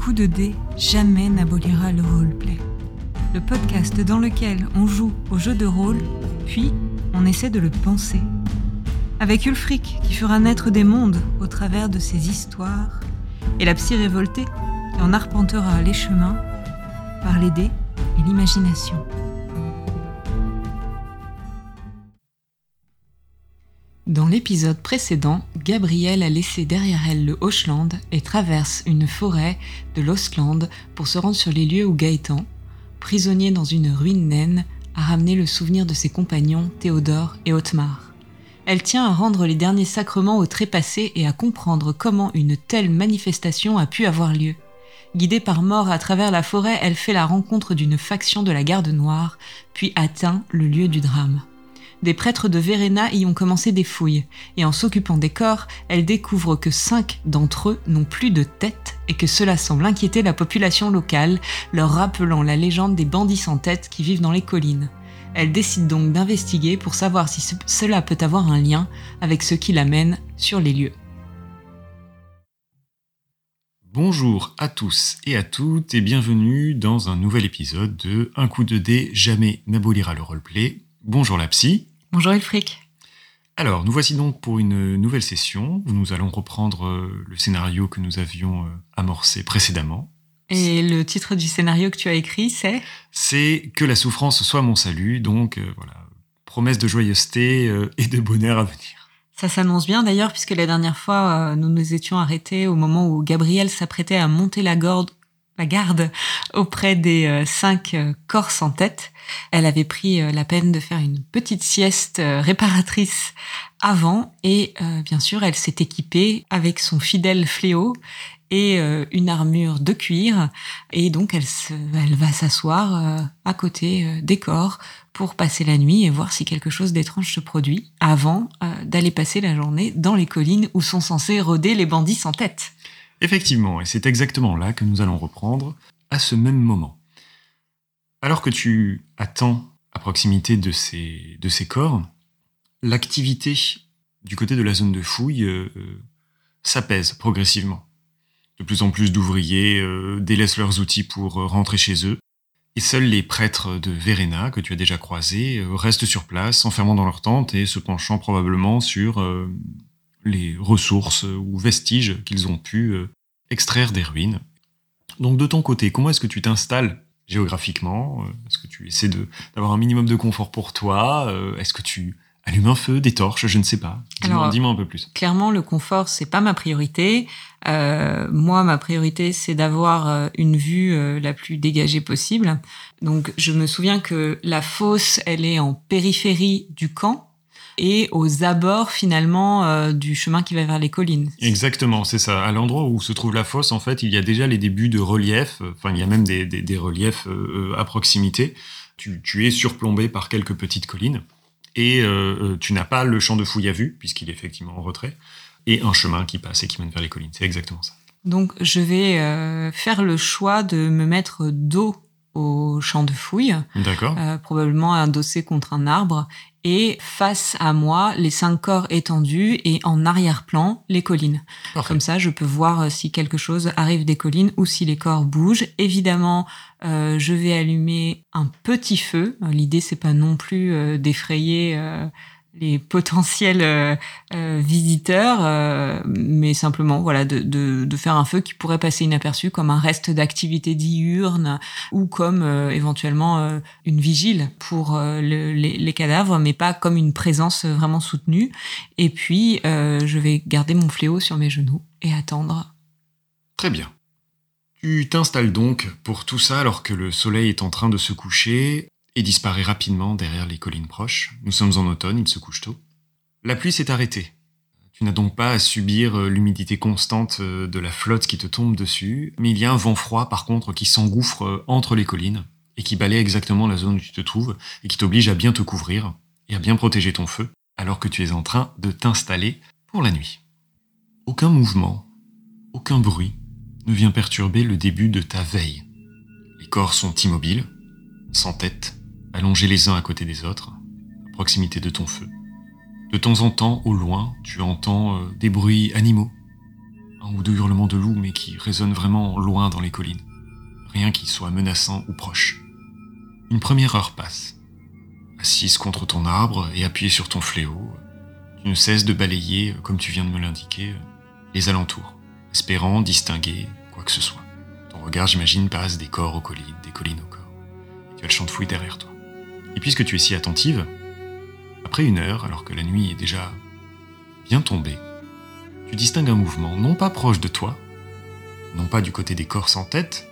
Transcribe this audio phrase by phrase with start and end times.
[0.00, 2.56] coup de dé jamais n'abolira le roleplay.
[3.34, 5.98] Le podcast dans lequel on joue au jeu de rôle,
[6.46, 6.72] puis
[7.12, 8.20] on essaie de le penser.
[9.20, 13.00] Avec Ulfric qui fera naître des mondes au travers de ses histoires,
[13.58, 14.46] et la psy révoltée
[14.94, 16.36] qui en arpentera les chemins
[17.22, 17.70] par les dés
[18.18, 18.96] et l'imagination.
[24.10, 29.56] Dans l'épisode précédent, Gabrielle a laissé derrière elle le Hochland et traverse une forêt
[29.94, 32.44] de l'Ostland pour se rendre sur les lieux où Gaëtan,
[32.98, 34.64] prisonnier dans une ruine naine,
[34.96, 38.12] a ramené le souvenir de ses compagnons Théodore et Otmar.
[38.66, 42.90] Elle tient à rendre les derniers sacrements au trépassé et à comprendre comment une telle
[42.90, 44.56] manifestation a pu avoir lieu.
[45.14, 48.64] Guidée par mort à travers la forêt, elle fait la rencontre d'une faction de la
[48.64, 49.38] garde noire,
[49.72, 51.42] puis atteint le lieu du drame
[52.02, 54.24] des prêtres de Verena y ont commencé des fouilles,
[54.56, 58.98] et en s'occupant des corps, elle découvre que cinq d'entre eux n'ont plus de tête
[59.08, 61.40] et que cela semble inquiéter la population locale,
[61.72, 64.88] leur rappelant la légende des bandits sans tête qui vivent dans les collines.
[65.34, 68.88] Elle décide donc d'investiguer pour savoir si cela peut avoir un lien
[69.20, 70.92] avec ce qui l'amène sur les lieux.
[73.92, 78.62] Bonjour à tous et à toutes et bienvenue dans un nouvel épisode de Un coup
[78.62, 80.82] de dé jamais n'abolira le roleplay.
[81.02, 81.89] Bonjour la psy.
[82.12, 82.80] Bonjour Elfric.
[83.56, 87.86] Alors, nous voici donc pour une nouvelle session où nous allons reprendre euh, le scénario
[87.86, 90.10] que nous avions euh, amorcé précédemment.
[90.48, 92.82] Et le titre du scénario que tu as écrit, c'est?
[93.12, 95.94] C'est Que la souffrance soit mon salut, donc euh, voilà,
[96.46, 97.66] promesse de joyeuseté
[97.96, 99.08] et de bonheur à venir.
[99.36, 103.22] Ça s'annonce bien d'ailleurs, puisque la dernière fois, nous nous étions arrêtés au moment où
[103.22, 105.12] Gabriel s'apprêtait à monter la, garde,
[105.60, 106.10] la garde
[106.54, 107.94] auprès des cinq
[108.26, 109.12] Corses en tête.
[109.50, 113.34] Elle avait pris euh, la peine de faire une petite sieste euh, réparatrice
[113.80, 117.94] avant et euh, bien sûr elle s'est équipée avec son fidèle fléau
[118.52, 118.80] et
[119.12, 120.50] une armure de cuir
[120.92, 121.44] et donc elle,
[121.94, 124.80] elle va s'asseoir à côté des corps
[125.12, 128.48] pour passer la nuit et voir si quelque chose d'étrange se produit avant
[128.82, 132.72] d'aller passer la journée dans les collines où sont censés rôder les bandits sans tête.
[133.20, 135.76] Effectivement, et c'est exactement là que nous allons reprendre
[136.10, 136.98] à ce même moment.
[138.22, 142.02] Alors que tu attends à proximité de ces, de corps,
[142.82, 143.58] l'activité
[144.22, 146.02] du côté de la zone de fouille euh, euh,
[146.62, 147.86] s'apaise progressivement.
[148.58, 152.18] De plus en plus d'ouvriers euh, délaissent leurs outils pour rentrer chez eux,
[152.76, 156.94] et seuls les prêtres de Verena, que tu as déjà croisés, restent sur place, s'enfermant
[156.94, 159.20] dans leur tente et se penchant probablement sur
[160.24, 162.94] les ressources ou vestiges qu'ils ont pu
[163.50, 164.40] extraire des ruines.
[165.18, 169.10] Donc de ton côté, comment est-ce que tu t'installes géographiquement euh, Est-ce que tu essaies
[169.54, 173.14] d'avoir un minimum de confort pour toi euh, Est-ce que tu allumes un feu, des
[173.14, 174.02] torches Je ne sais pas.
[174.50, 175.10] Dis-moi un peu plus.
[175.14, 177.28] Clairement, le confort, c'est pas ma priorité.
[177.68, 182.58] Euh, moi, ma priorité, c'est d'avoir une vue la plus dégagée possible.
[183.02, 187.29] Donc, je me souviens que la fosse, elle est en périphérie du camp
[187.78, 191.30] et aux abords finalement euh, du chemin qui va vers les collines.
[191.40, 192.44] Exactement, c'est ça.
[192.44, 194.88] À l'endroit où se trouve la fosse, en fait, il y a déjà les débuts
[194.88, 195.62] de relief.
[195.76, 198.54] Enfin, il y a même des, des, reliefs euh, à proximité.
[198.96, 201.22] Tu, tu, es surplombé par quelques petites collines
[201.76, 204.82] et euh, tu n'as pas le champ de fouille à vue puisqu'il est effectivement en
[204.82, 205.16] retrait
[205.66, 207.30] et un chemin qui passe et qui mène vers les collines.
[207.32, 207.92] C'est exactement ça.
[208.24, 211.96] Donc, je vais faire le choix de me mettre dos
[212.34, 216.28] au champ de fouille, euh, probablement adossé contre un arbre,
[216.62, 221.42] et face à moi, les cinq corps étendus et en arrière-plan, les collines.
[221.86, 224.96] Comme ça, je peux voir euh, si quelque chose arrive des collines ou si les
[224.96, 225.66] corps bougent.
[225.78, 226.46] Évidemment,
[226.84, 229.38] euh, je vais allumer un petit feu.
[229.50, 231.80] L'idée, c'est pas non plus d'effrayer
[232.54, 233.96] les potentiels euh,
[234.34, 239.70] euh, visiteurs, euh, mais simplement voilà de, faire un feu qui pourrait passer inaperçu comme
[239.70, 241.60] un reste d'activité diurne
[241.92, 248.00] ou comme éventuellement une vigile pour les, les, cadavres, mais pas comme une présence vraiment
[248.00, 248.52] soutenue.
[248.96, 252.74] Et puis je vais garder mon fléau sur mes genoux et attendre.
[253.58, 253.92] Très bien.
[254.80, 258.14] Tu t'installes donc pour tout ça alors que le soleil est en train de se
[258.14, 261.38] coucher et disparaît rapidement derrière les collines proches.
[261.42, 262.76] Nous sommes en automne, il se couche tôt.
[263.42, 264.32] La pluie s'est arrêtée.
[264.92, 268.46] Tu n'as donc pas à subir euh, l'humidité constante euh, de la flotte qui te
[268.46, 271.96] tombe dessus, mais il y a un vent froid par contre qui s'engouffre euh, entre
[271.96, 272.44] les collines
[272.76, 275.52] et qui balaye exactement la zone où tu te trouves et qui t'oblige à bien
[275.52, 276.14] te couvrir
[276.48, 277.48] et à bien protéger ton feu
[277.78, 280.40] alors que tu es en train de t'installer pour la nuit.
[281.24, 282.06] Aucun mouvement,
[282.74, 283.32] aucun bruit
[283.86, 285.82] ne vient perturber le début de ta veille.
[286.58, 287.64] Les corps sont immobiles,
[288.32, 288.99] sans tête,
[289.32, 290.72] allongés les uns à côté des autres,
[291.28, 292.28] à proximité de ton feu.
[293.12, 296.30] De temps en temps, au loin, tu entends euh, des bruits animaux,
[297.22, 300.20] un ou deux hurlements de loup, mais qui résonnent vraiment loin dans les collines.
[300.92, 302.62] Rien qui soit menaçant ou proche.
[303.50, 304.56] Une première heure passe.
[305.38, 307.90] Assise contre ton arbre et appuyée sur ton fléau,
[308.62, 310.94] tu ne cesses de balayer, comme tu viens de me l'indiquer,
[311.54, 312.14] les alentours,
[312.52, 314.42] espérant distinguer quoi que ce soit.
[314.90, 317.50] Ton regard, j'imagine, passe des corps aux collines, des collines aux corps.
[318.16, 319.09] Tu as le champ de derrière toi.
[319.76, 320.86] Et puisque tu es si attentive,
[321.84, 323.52] après une heure, alors que la nuit est déjà
[324.48, 324.98] bien tombée,
[325.88, 327.76] tu distingues un mouvement non pas proche de toi,
[328.76, 330.28] non pas du côté des corps sans tête,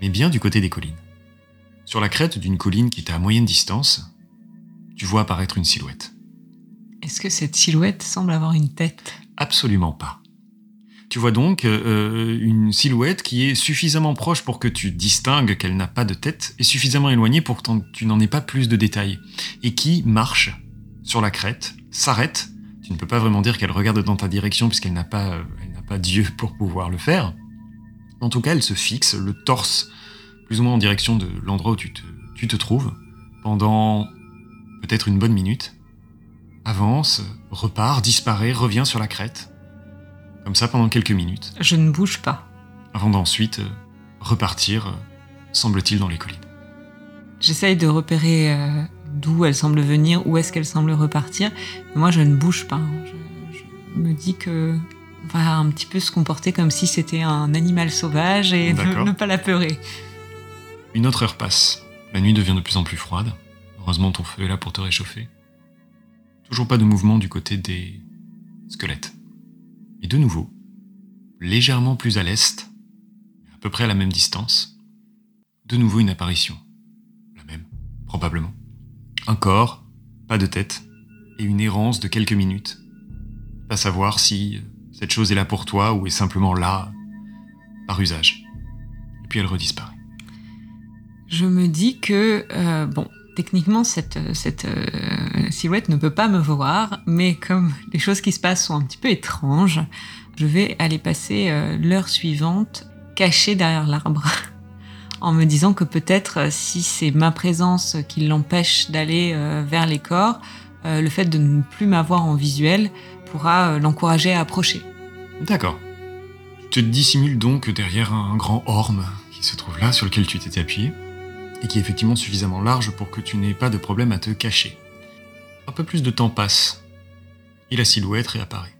[0.00, 0.96] mais bien du côté des collines.
[1.84, 4.10] Sur la crête d'une colline qui est à moyenne distance,
[4.96, 6.12] tu vois apparaître une silhouette.
[7.02, 9.14] Est-ce que cette silhouette semble avoir une tête?
[9.36, 10.21] Absolument pas.
[11.12, 15.76] Tu vois donc euh, une silhouette qui est suffisamment proche pour que tu distingues qu'elle
[15.76, 18.76] n'a pas de tête et suffisamment éloignée pour que tu n'en aies pas plus de
[18.76, 19.18] détails.
[19.62, 20.56] Et qui marche
[21.02, 22.48] sur la crête, s'arrête.
[22.82, 26.22] Tu ne peux pas vraiment dire qu'elle regarde dans ta direction puisqu'elle n'a pas, euh,
[26.38, 27.34] pour pouvoir le faire.
[28.22, 29.90] En tout cas, elle se fixe, le torse
[30.46, 31.92] plus ou moins en direction de l'endroit où tu
[32.48, 32.90] te trouves,
[33.42, 34.08] pendant
[34.80, 35.74] peut-être une bonne minute,
[36.64, 39.51] avance, repart, disparaît, revient sur la crête,
[40.44, 42.46] comme ça pendant quelques minutes, Je ne bouge pas.
[42.94, 43.68] avant d'ensuite euh,
[44.20, 44.90] repartir, euh,
[45.52, 46.38] semble-t-il, dans les collines.
[47.40, 48.82] J'essaye de repérer euh,
[49.14, 51.50] d'où elle semble venir, où est-ce qu'elle semble repartir.
[51.94, 52.80] Mais moi, je ne bouge pas.
[53.04, 54.76] Je, je me dis que
[55.24, 59.04] on va un petit peu se comporter comme si c'était un animal sauvage et ne,
[59.04, 59.78] ne pas la peurer.
[60.94, 61.82] Une autre heure passe.
[62.12, 63.32] La nuit devient de plus en plus froide.
[63.80, 65.28] Heureusement, ton feu est là pour te réchauffer.
[66.50, 68.00] Toujours pas de mouvement du côté des
[68.68, 69.12] squelettes.
[70.02, 70.50] Et de nouveau,
[71.40, 72.68] légèrement plus à l'est,
[73.54, 74.76] à peu près à la même distance,
[75.66, 76.56] de nouveau une apparition.
[77.36, 77.64] La même,
[78.06, 78.52] probablement.
[79.26, 79.84] Un corps,
[80.28, 80.82] pas de tête,
[81.38, 82.78] et une errance de quelques minutes.
[83.68, 84.60] Pas savoir si
[84.92, 86.92] cette chose est là pour toi ou est simplement là
[87.86, 88.44] par usage.
[89.24, 89.96] Et puis elle redisparaît.
[91.28, 96.38] Je me dis que, euh, bon, techniquement, cette, cette euh, silhouette ne peut pas me
[96.38, 99.80] voir, mais comme les choses qui se passent sont un petit peu étranges,
[100.36, 104.24] je vais aller passer euh, l'heure suivante cachée derrière l'arbre,
[105.20, 109.86] en me disant que peut-être euh, si c'est ma présence qui l'empêche d'aller euh, vers
[109.86, 110.40] les corps,
[110.84, 112.90] euh, le fait de ne plus m'avoir en visuel
[113.30, 114.82] pourra euh, l'encourager à approcher.
[115.40, 115.78] D'accord.
[116.70, 120.38] Tu te dissimules donc derrière un grand orme qui se trouve là, sur lequel tu
[120.38, 120.92] t'étais appuyé,
[121.62, 124.30] et qui est effectivement suffisamment large pour que tu n'aies pas de problème à te
[124.30, 124.76] cacher.
[125.68, 126.82] Un peu plus de temps passe,
[127.70, 128.74] et la silhouette réapparaît.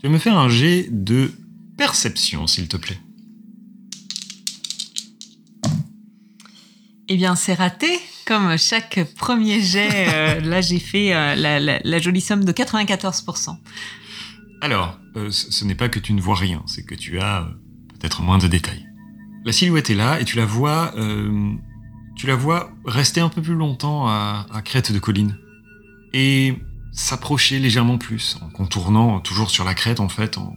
[0.00, 1.32] Tu vas me faire un jet de
[1.76, 2.98] perception, s'il te plaît.
[7.08, 7.88] Eh bien, c'est raté.
[8.26, 12.52] Comme chaque premier jet, euh, là, j'ai fait euh, la, la- la jolie somme de
[12.52, 13.56] 94%.
[14.60, 17.48] Alors, euh, ce n'est pas que tu ne vois rien, c'est que tu as
[17.98, 18.86] peut-être moins de détails.
[19.44, 20.92] La silhouette est là et tu la vois,
[22.20, 25.38] tu la vois rester un peu plus longtemps à, à crête de colline
[26.12, 26.54] et
[26.92, 30.54] s'approcher légèrement plus en contournant toujours sur la crête en fait, en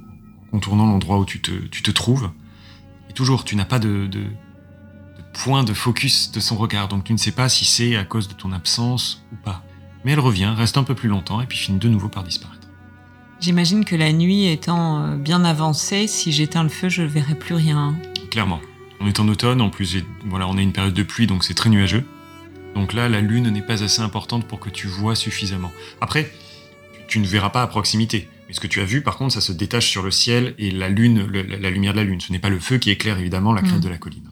[0.51, 2.30] contournant l'endroit où tu te, tu te trouves.
[3.10, 4.27] Et toujours, tu n'as pas de, de, de
[5.31, 8.27] point de focus de son regard, donc tu ne sais pas si c'est à cause
[8.27, 9.63] de ton absence ou pas.
[10.04, 12.68] Mais elle revient, reste un peu plus longtemps et puis finit de nouveau par disparaître.
[13.39, 17.35] J'imagine que la nuit étant euh, bien avancée, si j'éteins le feu, je ne verrai
[17.35, 17.95] plus rien.
[18.31, 18.59] Clairement.
[19.04, 21.54] On est en automne, en plus, voilà, on a une période de pluie, donc c'est
[21.54, 22.06] très nuageux.
[22.74, 25.72] Donc là, la lune n'est pas assez importante pour que tu vois suffisamment.
[26.00, 26.31] Après,
[27.07, 28.30] tu, ne verras pas à proximité.
[28.48, 30.72] Mais ce que tu as vu, par contre, ça se détache sur le ciel et
[30.72, 32.22] la lune, le- la, lumière de la lune.
[32.22, 33.81] Ce n'est pas le feu qui éclaire évidemment la crête Mm.
[33.81, 34.30] de la colline.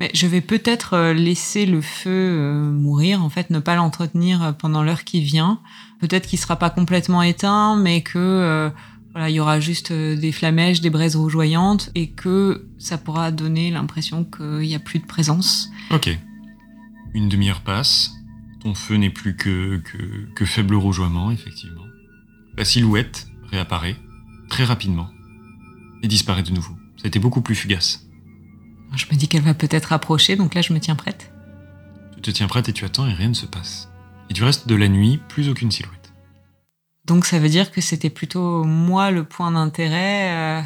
[0.00, 4.42] Mais je vais peut-être euh, laisser le feu euh, mourir, en fait, ne pas l'entretenir
[4.42, 5.60] euh, pendant l'heure qui vient.
[6.00, 8.70] Peut-être qu'il sera pas complètement éteint, mais que
[9.14, 13.30] voilà, il y aura juste euh, des flamèches, des braises rougeoyantes, et que ça pourra
[13.30, 15.70] donner l'impression qu'il n'y a plus de présence.
[15.90, 16.10] Ok.
[17.14, 18.12] Une demi-heure passe.
[18.60, 21.84] Ton feu n'est plus que, que, que faible rougeoiement, effectivement.
[22.56, 23.96] La silhouette réapparaît
[24.48, 25.08] très rapidement
[26.02, 26.74] et disparaît de nouveau.
[26.96, 28.08] Ça a été beaucoup plus fugace.
[28.96, 31.32] Je me dis qu'elle va peut-être approcher, donc là je me tiens prête.
[32.16, 33.88] Tu te tiens prête et tu attends et rien ne se passe.
[34.30, 36.03] Et du reste de la nuit, plus aucune silhouette.
[37.04, 40.62] Donc ça veut dire que c'était plutôt moi le point d'intérêt, euh,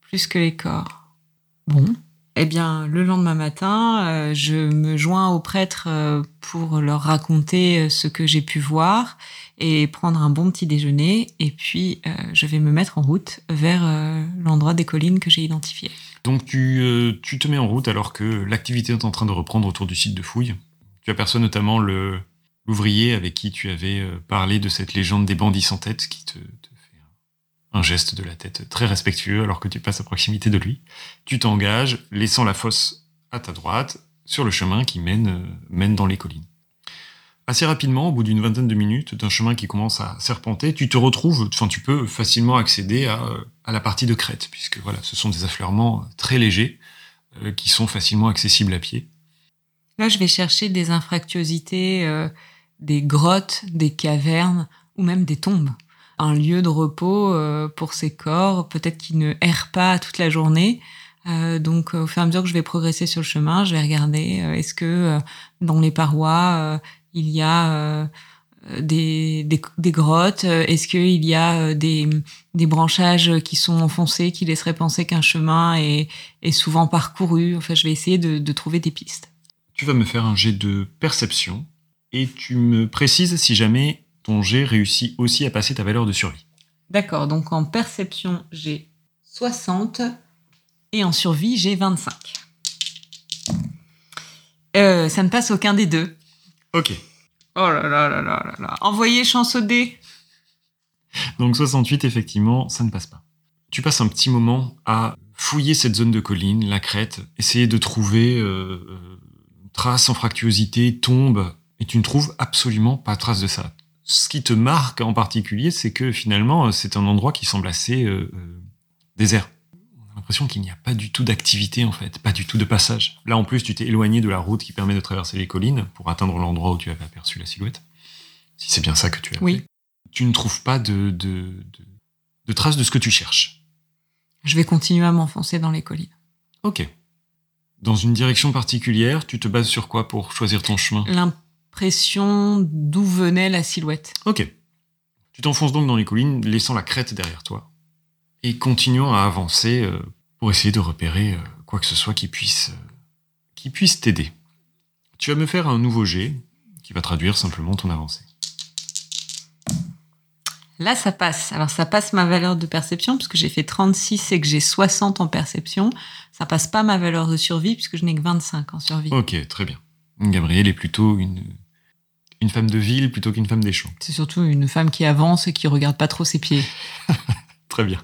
[0.00, 1.04] plus que les corps.
[1.66, 1.84] Bon.
[2.38, 7.88] Eh bien, le lendemain matin, euh, je me joins aux prêtres euh, pour leur raconter
[7.88, 9.16] ce que j'ai pu voir
[9.56, 11.28] et prendre un bon petit déjeuner.
[11.38, 12.02] Et puis,
[12.34, 13.82] je vais me mettre en route vers
[14.38, 15.90] l'endroit des collines que j'ai identifié.
[16.24, 19.66] Donc tu, tu te mets en route alors que l'activité est en train de reprendre
[19.66, 20.54] autour du site de fouille.
[21.00, 22.20] Tu aperçois notamment le
[22.66, 26.24] l'ouvrier avec qui tu avais euh, parlé de cette légende des bandits sans tête qui
[26.24, 27.00] te, fait
[27.72, 30.80] un geste de la tête très respectueux alors que tu passes à proximité de lui.
[31.24, 35.94] Tu t'engages, laissant la fosse à ta droite, sur le chemin qui mène, euh, mène
[35.94, 36.46] dans les collines.
[37.48, 40.88] Assez rapidement, au bout d'une vingtaine de minutes, d'un chemin qui commence à serpenter, tu
[40.88, 43.20] te retrouves, enfin tu peux facilement accéder à,
[43.64, 46.80] à la partie de crête, puisque voilà, ce sont des affleurements très légers
[47.42, 49.08] euh, qui sont facilement accessibles à pied.
[49.98, 52.28] Là, je vais chercher des infractuosités, euh,
[52.80, 55.70] des grottes, des cavernes ou même des tombes.
[56.18, 60.30] Un lieu de repos euh, pour ces corps, peut-être qu'ils ne errent pas toute la
[60.30, 60.80] journée.
[61.26, 63.74] Euh, donc, au fur et à mesure que je vais progresser sur le chemin, je
[63.74, 65.18] vais regarder euh, est-ce que euh,
[65.60, 66.78] dans les parois euh,
[67.12, 68.06] il y a euh,
[68.80, 72.08] des, des, des grottes Est-ce qu'il y a euh, des,
[72.54, 76.08] des branchages qui sont enfoncés qui laisseraient penser qu'un chemin est,
[76.42, 77.56] est souvent parcouru?
[77.56, 79.30] Enfin, je vais essayer de, de trouver des pistes.
[79.74, 81.66] Tu vas me faire un jet de perception
[82.16, 86.12] et tu me précises si jamais ton jet réussit aussi à passer ta valeur de
[86.12, 86.46] survie.
[86.88, 88.90] D'accord, donc en perception, j'ai
[89.24, 90.00] 60
[90.92, 92.14] et en survie, j'ai 25.
[94.76, 96.16] Euh, ça ne passe aucun des deux.
[96.72, 96.92] Ok.
[97.54, 98.74] Oh là là là là là là.
[98.80, 99.98] Envoyez chance au dé.
[101.38, 103.22] Donc 68, effectivement, ça ne passe pas.
[103.70, 107.76] Tu passes un petit moment à fouiller cette zone de colline, la crête, essayer de
[107.76, 109.20] trouver euh, euh,
[109.74, 113.74] traces en fractuosité, tombes, et tu ne trouves absolument pas trace de ça.
[114.04, 118.04] Ce qui te marque en particulier, c'est que finalement, c'est un endroit qui semble assez
[118.04, 118.62] euh, euh,
[119.16, 119.50] désert.
[119.98, 122.56] On a l'impression qu'il n'y a pas du tout d'activité en fait, pas du tout
[122.56, 123.20] de passage.
[123.26, 125.86] Là en plus, tu t'es éloigné de la route qui permet de traverser les collines
[125.94, 127.82] pour atteindre l'endroit où tu avais aperçu la silhouette.
[128.56, 129.56] Si c'est bien ça que tu as Oui.
[129.58, 129.66] fait.
[130.12, 131.84] Tu ne trouves pas de, de, de,
[132.46, 133.64] de traces de ce que tu cherches.
[134.44, 136.14] Je vais continuer à m'enfoncer dans les collines.
[136.62, 136.88] Ok.
[137.82, 141.04] Dans une direction particulière, tu te bases sur quoi pour choisir ton chemin?
[141.76, 144.14] L'impression d'où venait la silhouette.
[144.24, 144.50] Ok.
[145.34, 147.70] Tu t'enfonces donc dans les collines, laissant la crête derrière toi,
[148.42, 150.00] et continuant à avancer euh,
[150.38, 152.92] pour essayer de repérer euh, quoi que ce soit qui puisse, euh,
[153.56, 154.32] qui puisse t'aider.
[155.18, 156.34] Tu vas me faire un nouveau jet
[156.82, 158.24] qui va traduire simplement ton avancée.
[160.78, 161.52] Là, ça passe.
[161.52, 165.20] Alors, ça passe ma valeur de perception, puisque j'ai fait 36 et que j'ai 60
[165.20, 165.90] en perception.
[166.32, 169.10] Ça passe pas ma valeur de survie, puisque je n'ai que 25 en survie.
[169.12, 169.78] Ok, très bien.
[170.18, 171.42] Gabrielle est plutôt une,
[172.40, 173.90] une femme de ville plutôt qu'une femme des champs.
[174.00, 176.64] C'est surtout une femme qui avance et qui regarde pas trop ses pieds.
[177.68, 178.02] Très bien.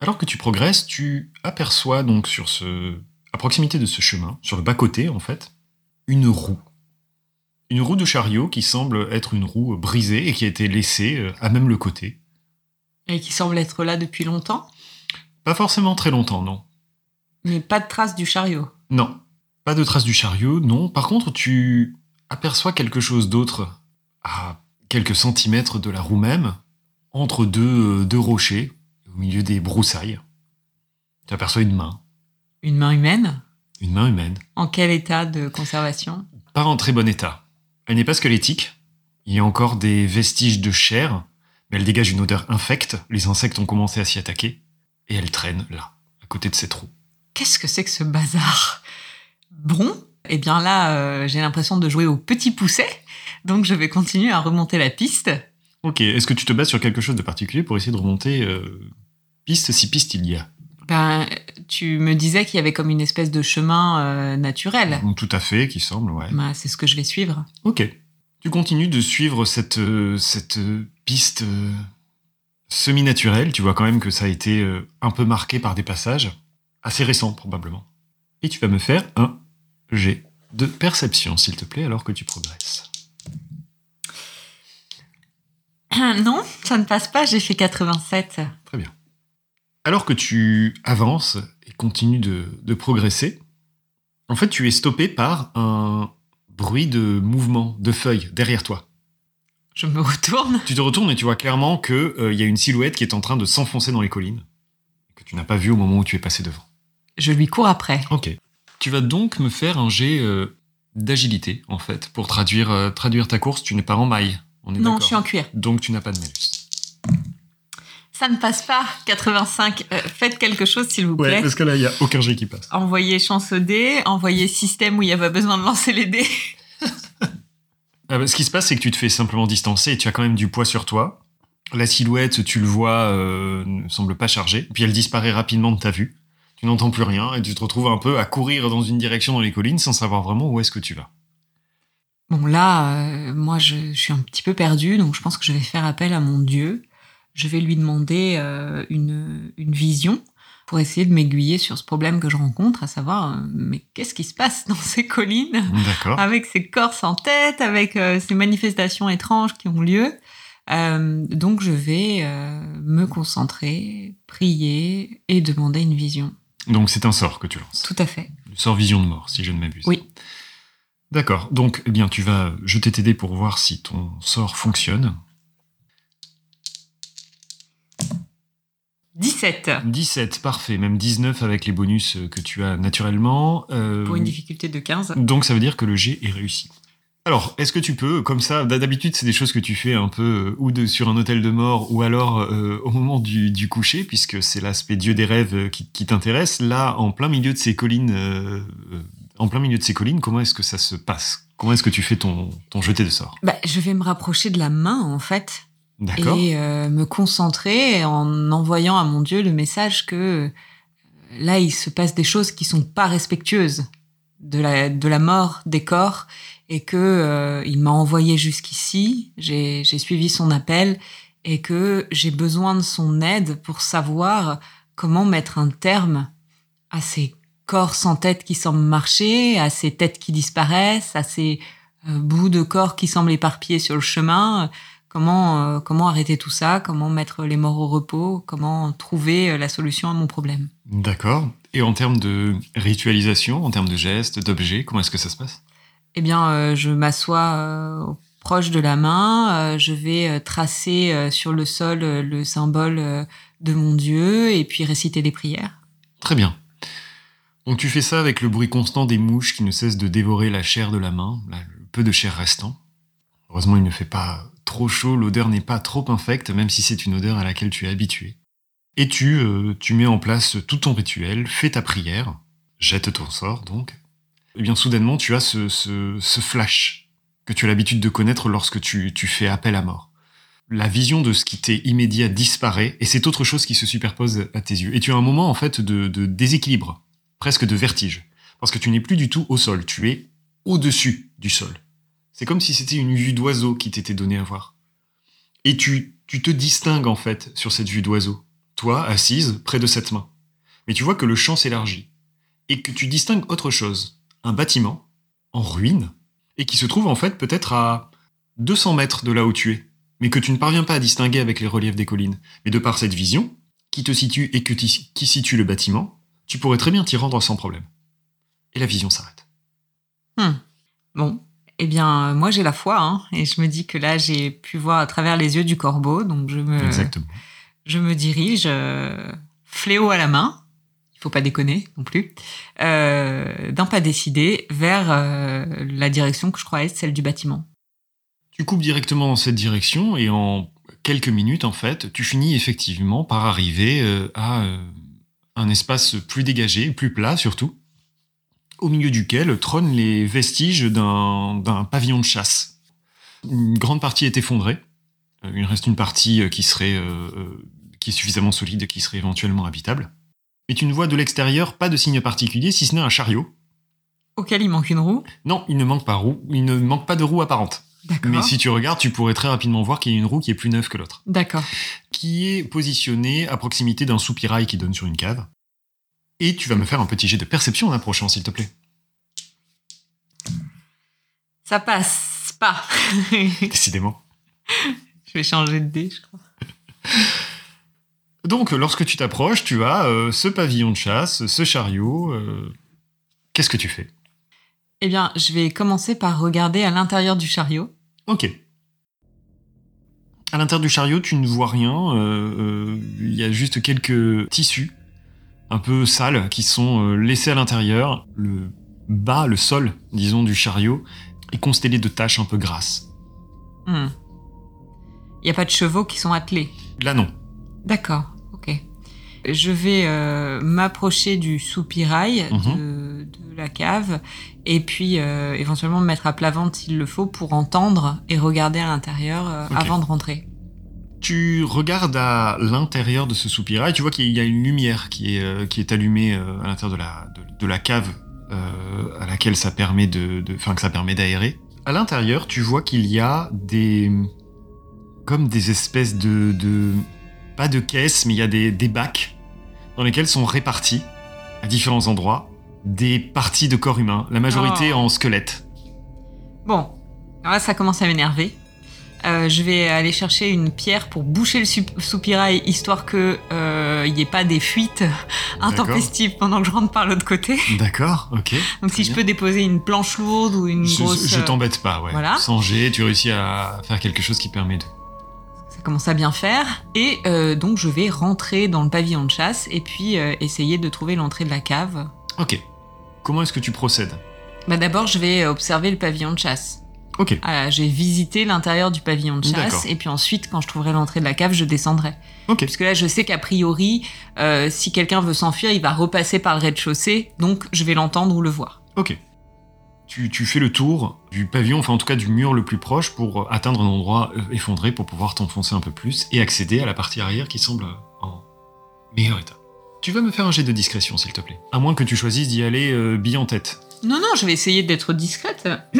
[0.00, 2.98] Alors que tu progresses, tu aperçois donc sur ce,
[3.32, 5.52] à proximité de ce chemin, sur le bas-côté en fait,
[6.06, 6.58] une roue.
[7.68, 11.18] Une roue de chariot qui semble être une roue brisée et qui a été laissée
[11.18, 12.18] euh, à même le côté.
[13.06, 14.68] Et qui semble être là depuis longtemps,
[15.44, 16.62] Pas forcément très longtemps, non.
[17.44, 18.68] mais pas de trace du chariot?
[18.88, 19.20] Non.
[19.64, 20.88] Pas de traces du chariot, non.
[20.88, 21.96] Par contre, tu
[22.28, 23.80] aperçois quelque chose d'autre
[24.22, 26.54] à quelques centimètres de la roue même,
[27.12, 28.72] entre deux, euh, deux rochers,
[29.08, 30.20] au milieu des broussailles.
[31.26, 32.00] Tu aperçois une main,
[32.62, 33.42] Une main humaine?
[33.80, 36.26] Une main humaine, En quel état de conservation?
[36.52, 37.46] Pas en très bon état.
[37.86, 38.72] Elle n'est pas squelettique,
[39.24, 41.24] il y a encore des vestiges de chair,
[41.70, 44.62] mais elle dégage une odeur infecte, les insectes ont commencé à s'y attaquer,
[45.08, 46.88] et elle traîne là, à côté de cette roue.
[47.34, 48.79] Qu'est-ce que c'est que ce bazar?
[49.62, 49.94] Bon,
[50.28, 52.88] eh bien là, euh, j'ai l'impression de jouer au petit pousset,
[53.44, 55.30] donc je vais continuer à remonter la piste.
[55.82, 58.42] Ok, est-ce que tu te bases sur quelque chose de particulier pour essayer de remonter
[58.42, 58.80] euh,
[59.44, 60.48] piste si piste il y a?
[60.88, 61.26] Ben,
[61.68, 65.00] tu me disais qu'il y avait comme une espèce de chemin euh, naturel.
[65.16, 66.26] Tout à fait, qui semble, ouais.
[66.32, 67.44] Ben, c'est ce que je vais suivre.
[67.64, 67.88] Ok.
[68.40, 69.78] Tu continues de suivre cette,
[70.16, 70.58] cette
[71.04, 71.44] piste
[72.68, 73.52] semi-naturelle.
[73.52, 74.66] Tu vois quand même que ça a été
[75.02, 76.40] un peu marqué par des passages,
[76.82, 77.84] assez récents probablement.
[78.42, 79.38] Et tu vas me faire un
[79.92, 82.90] jet de perception, s'il te plaît, alors que tu progresses.
[86.24, 88.40] non, ça ne passe pas, j'ai fait 87.
[88.64, 88.92] Très bien.
[89.84, 93.40] Alors que tu avances et continues de, de progresser,
[94.28, 96.12] en fait, tu es stoppé par un
[96.48, 98.86] bruit de mouvement de feuilles derrière toi.
[99.74, 100.60] Je me retourne.
[100.66, 103.14] Tu te retournes et tu vois clairement que euh, y a une silhouette qui est
[103.14, 104.44] en train de s'enfoncer dans les collines
[105.16, 106.64] que tu n'as pas vu au moment où tu es passé devant.
[107.18, 108.00] Je lui cours après.
[108.10, 108.36] Ok.
[108.80, 110.56] Tu vas donc me faire un jet euh,
[110.96, 113.62] d'agilité en fait pour traduire euh, traduire ta course.
[113.62, 114.40] Tu n'es pas en maille.
[114.64, 115.44] On est Non, je suis en cuir.
[115.54, 116.32] Donc tu n'as pas de malus.
[118.12, 119.84] Ça ne passe pas, 85.
[119.92, 121.42] Euh, faites quelque chose, s'il vous plaît.
[121.42, 122.68] que là il y a aucun jet qui passe.
[122.70, 126.06] Envoyez chance au dé, envoyez système où il n'y a pas besoin de lancer les
[126.06, 126.26] dés.
[128.12, 130.08] Ah bah, ce qui se passe, c'est que tu te fais simplement distancer et tu
[130.08, 131.20] as quand même du poids sur toi.
[131.72, 134.68] La silhouette, tu le vois, euh, ne semble pas chargée.
[134.74, 136.16] Puis elle disparaît rapidement de ta vue.
[136.60, 139.32] Tu n'entends plus rien et tu te retrouves un peu à courir dans une direction
[139.32, 141.08] dans les collines sans savoir vraiment où est-ce que tu vas.
[142.28, 145.44] Bon, là, euh, moi, je, je suis un petit peu perdue, donc je pense que
[145.44, 146.82] je vais faire appel à mon dieu.
[147.32, 150.22] je vais lui demander euh, une, une vision
[150.66, 154.12] pour essayer de m'aiguiller sur ce problème que je rencontre, à savoir, euh, mais qu'est-ce
[154.12, 156.20] qui se passe dans ces collines D'accord.
[156.20, 160.12] avec ces corps sans tête, avec ces manifestations étranges qui ont lieu.
[160.68, 162.24] Donc je vais
[162.80, 166.32] me concentrer, prier et demander une vision.
[166.66, 167.82] Donc c'est un sort que tu lances.
[167.82, 168.30] Tout à fait.
[168.48, 169.84] Le sort vision de mort, si je ne m'abuse.
[169.86, 170.08] Oui.
[171.10, 171.48] D'accord.
[171.50, 175.16] Donc, eh bien, tu vas jeter tes dés pour voir si ton sort fonctionne.
[179.16, 180.78] 17 17, parfait.
[180.78, 183.66] Même 19 avec les bonus que tu as naturellement.
[183.70, 185.14] Euh, pour une difficulté de 15.
[185.16, 186.70] Donc ça veut dire que le jet est réussi.
[187.26, 190.08] Alors, est-ce que tu peux, comme ça, d'habitude c'est des choses que tu fais un
[190.08, 193.50] peu euh, ou de, sur un hôtel de mort ou alors euh, au moment du,
[193.50, 196.60] du coucher, puisque c'est l'aspect dieu des rêves euh, qui, qui t'intéresse.
[196.60, 198.62] Là, en plein milieu de ces collines, euh,
[199.36, 201.46] en plein milieu de ces collines, comment est-ce que ça se passe?
[201.58, 203.34] Comment est-ce que tu fais ton, ton jeté de sort?
[203.42, 205.64] Bah, je vais me rapprocher de la main en fait.
[206.16, 210.50] Et me concentrer en envoyant à mon Dieu le message que
[211.38, 213.84] là il se passe des choses qui sont pas respectueuses
[214.40, 216.26] de la de la mort des corps
[216.68, 220.98] et que euh, il m'a envoyé jusqu'ici, j'ai suivi son appel
[221.44, 224.60] et que j'ai besoin de son aide pour savoir
[224.94, 226.30] comment mettre un terme
[226.90, 227.34] à ces
[227.66, 231.60] corps sans tête qui semblent marcher, à ces têtes qui disparaissent, à ces
[232.08, 234.70] euh, bouts de corps qui semblent éparpillés sur le chemin.
[235.08, 236.80] Comment, euh, comment arrêter tout ça?
[236.80, 238.44] Comment mettre les morts au repos?
[238.46, 240.68] Comment trouver euh, la solution à mon problème?
[240.86, 241.48] D'accord.
[241.72, 245.36] Et en termes de ritualisation, en termes de gestes, d'objets, comment est-ce que ça se
[245.36, 245.62] passe?
[246.16, 248.06] Eh bien, euh, je m'assois euh,
[248.40, 253.26] proche de la main, euh, je vais tracer sur le sol le symbole
[253.60, 255.78] de mon Dieu et puis réciter des prières.
[256.20, 256.56] Très bien.
[257.66, 260.50] Donc tu fais ça avec le bruit constant des mouches qui ne cessent de dévorer
[260.50, 262.76] la chair de la main, le peu de chair restant.
[263.48, 267.04] Heureusement, il ne fait pas trop chaud, l'odeur n'est pas trop infecte, même si c'est
[267.06, 268.36] une odeur à laquelle tu es habitué.
[268.96, 272.38] Et tu, euh, tu mets en place tout ton rituel, fais ta prière,
[272.78, 273.94] jette ton sort donc.
[274.56, 277.08] Et bien soudainement, tu as ce, flash
[277.46, 280.10] que tu as l'habitude de connaître lorsque tu, tu fais appel à mort.
[280.68, 284.48] La vision de ce qui t'est immédiat disparaît et c'est autre chose qui se superpose
[284.54, 284.94] à tes yeux.
[284.94, 287.04] Et tu as un moment en fait de, de déséquilibre,
[287.38, 288.28] presque de vertige,
[288.60, 290.30] parce que tu n'es plus du tout au sol, tu es
[290.64, 291.74] au-dessus du sol.
[292.32, 294.76] C'est comme si c'était une vue d'oiseau qui t'était donnée à voir.
[295.64, 298.44] Et tu, tu te distingues en fait sur cette vue d'oiseau,
[298.80, 300.26] toi assise près de cette main.
[300.88, 302.08] Mais tu vois que le champ s'élargit
[302.70, 305.06] et que tu distingues autre chose, un bâtiment
[305.52, 306.10] en ruine
[306.56, 308.10] et qui se trouve en fait peut-être à
[308.56, 309.84] 200 mètres de là où tu es,
[310.18, 312.38] mais que tu ne parviens pas à distinguer avec les reliefs des collines.
[312.64, 313.54] Mais de par cette vision,
[313.90, 317.42] qui te situe et que qui situe le bâtiment, tu pourrais très bien t'y rendre
[317.42, 317.84] sans problème.
[318.72, 319.46] Et la vision s'arrête.
[320.38, 320.54] Hmm.
[321.14, 321.42] Bon,
[321.78, 324.78] eh bien, moi j'ai la foi, hein, et je me dis que là j'ai pu
[324.78, 327.26] voir à travers les yeux du corbeau, donc je me, Exactement.
[327.90, 329.32] Je me dirige, euh,
[329.64, 330.62] fléau à la main,
[331.14, 332.34] il faut pas déconner non plus,
[332.80, 337.66] euh, d'un pas décidé vers euh, la direction que je crois être celle du bâtiment.
[338.52, 340.70] Tu coupes directement dans cette direction et en
[341.02, 344.66] quelques minutes, en fait, tu finis effectivement par arriver à
[345.56, 347.78] un espace plus dégagé, plus plat surtout,
[348.78, 352.82] au milieu duquel trônent les vestiges d'un pavillon de chasse.
[353.50, 354.76] Une grande partie est effondrée.
[355.54, 357.00] Il reste une partie qui serait
[358.00, 360.10] qui est suffisamment solide, qui serait éventuellement habitable.
[360.68, 363.54] Mais tu ne vois de l'extérieur pas de signe particulier, si ce n'est un chariot.
[364.36, 365.22] Auquel il manque une roue?
[365.44, 367.84] Non, il ne manque pas roue, il ne manque pas de roue apparente.
[368.24, 370.50] Mais si tu regardes, tu pourrais très rapidement voir qu'il y a une roue qui
[370.50, 371.62] est plus neuve que l'autre, D'accord.
[372.12, 375.46] qui est positionnée à proximité d'un soupirail qui donne sur une cave.
[376.38, 378.70] Et tu vas me faire un petit jet de perception en approchant, s'il te plaît.
[381.64, 382.82] Ça passe pas.
[383.60, 384.22] Décidément.
[385.26, 386.40] je vais changer de dé, je crois.
[388.46, 392.32] Donc, lorsque tu t'approches, tu as euh, ce pavillon de chasse, ce chariot.
[392.32, 392.72] euh,
[393.52, 394.08] Qu'est-ce que tu fais?
[395.02, 397.90] Eh bien, je vais commencer par regarder à l'intérieur du chariot.
[398.26, 398.50] Ok.
[400.52, 402.14] À l'intérieur du chariot, tu ne vois rien.
[402.16, 404.92] euh, Il y a juste quelques tissus
[405.70, 408.26] un peu sales qui sont laissés à l'intérieur.
[408.36, 408.70] Le
[409.08, 411.04] bas, le sol, disons, du chariot
[411.52, 413.08] est constellé de taches un peu grasses.
[413.86, 414.08] Hmm.
[415.42, 416.68] Il n'y a pas de chevaux qui sont attelés?
[417.02, 417.28] Là, non.
[417.84, 418.29] D'accord.
[419.44, 424.20] Je vais euh, m'approcher du soupirail de, de la cave
[424.66, 428.38] et puis euh, éventuellement me mettre à plat ventre s'il le faut pour entendre et
[428.38, 430.46] regarder à l'intérieur euh, avant de rentrer.
[431.20, 435.36] Tu regardes à l'intérieur de ce soupirail, tu vois qu'il y a une lumière qui
[435.36, 438.08] est, qui est allumée à l'intérieur de la, de, de la cave
[439.20, 441.58] à laquelle ça permet de, de- enfin que ça permet d'aérer.
[441.86, 444.10] À l'intérieur, tu vois qu'il y a des
[445.26, 446.92] comme des espèces de, de
[447.60, 449.36] pas de caisse, mais il y a des, des bacs
[449.98, 451.02] dans lesquels sont répartis
[451.62, 452.48] à différents endroits
[452.86, 454.96] des parties de corps humain, la majorité Oh.
[454.96, 455.66] en squelette.
[456.64, 456.88] Bon,
[457.44, 458.56] alors là, ça commence à m'énerver.
[459.26, 461.66] Euh, je vais aller chercher une pierre pour boucher le
[462.00, 465.04] soupirail, histoire que euh, n'y ait pas des fuites
[465.60, 467.58] intempestives pendant que je rentre par l'autre côté.
[467.78, 468.54] D'accord, ok.
[468.80, 471.26] Donc si je peux déposer une planche lourde ou une Je, grosse...
[471.26, 472.12] je euh, t'embête pas, ouais.
[472.12, 472.38] voilà.
[472.38, 474.84] Sans jet, tu réussis à faire quelque chose qui permet de.
[475.80, 476.84] Ça commence à bien faire.
[476.94, 480.76] Et euh, donc je vais rentrer dans le pavillon de chasse et puis euh, essayer
[480.76, 482.06] de trouver l'entrée de la cave.
[482.36, 482.60] Ok.
[483.22, 484.12] Comment est-ce que tu procèdes?
[484.68, 486.82] Bah d'abord je vais observer le pavillon de chasse.
[487.18, 487.38] Ok.
[487.40, 489.70] Ah, j'ai visité l'intérieur du pavillon de D'accord.
[489.70, 492.12] chasse et puis ensuite quand je trouverai l'entrée de la cave je descendrai.
[492.48, 492.60] Ok.
[492.60, 494.06] Parce que là je sais qu'a priori
[494.38, 498.36] euh, si quelqu'un veut s'enfuir il va repasser par le rez-de-chaussée donc je vais l'entendre
[498.36, 498.82] ou le voir.
[498.96, 499.16] Ok.
[500.10, 502.78] Tu, tu fais le tour du pavillon, enfin en tout cas du mur le plus
[502.78, 506.80] proche pour atteindre un endroit euh, effondré pour pouvoir t'enfoncer un peu plus et accéder
[506.80, 507.84] à la partie arrière qui semble
[508.20, 508.42] en
[509.16, 509.54] meilleur état.
[510.02, 511.60] Tu vas me faire un jet de discrétion s'il te plaît.
[511.70, 513.78] À moins que tu choisisses d'y aller euh, bille en tête.
[514.02, 515.68] Non non je vais essayer d'être discrète.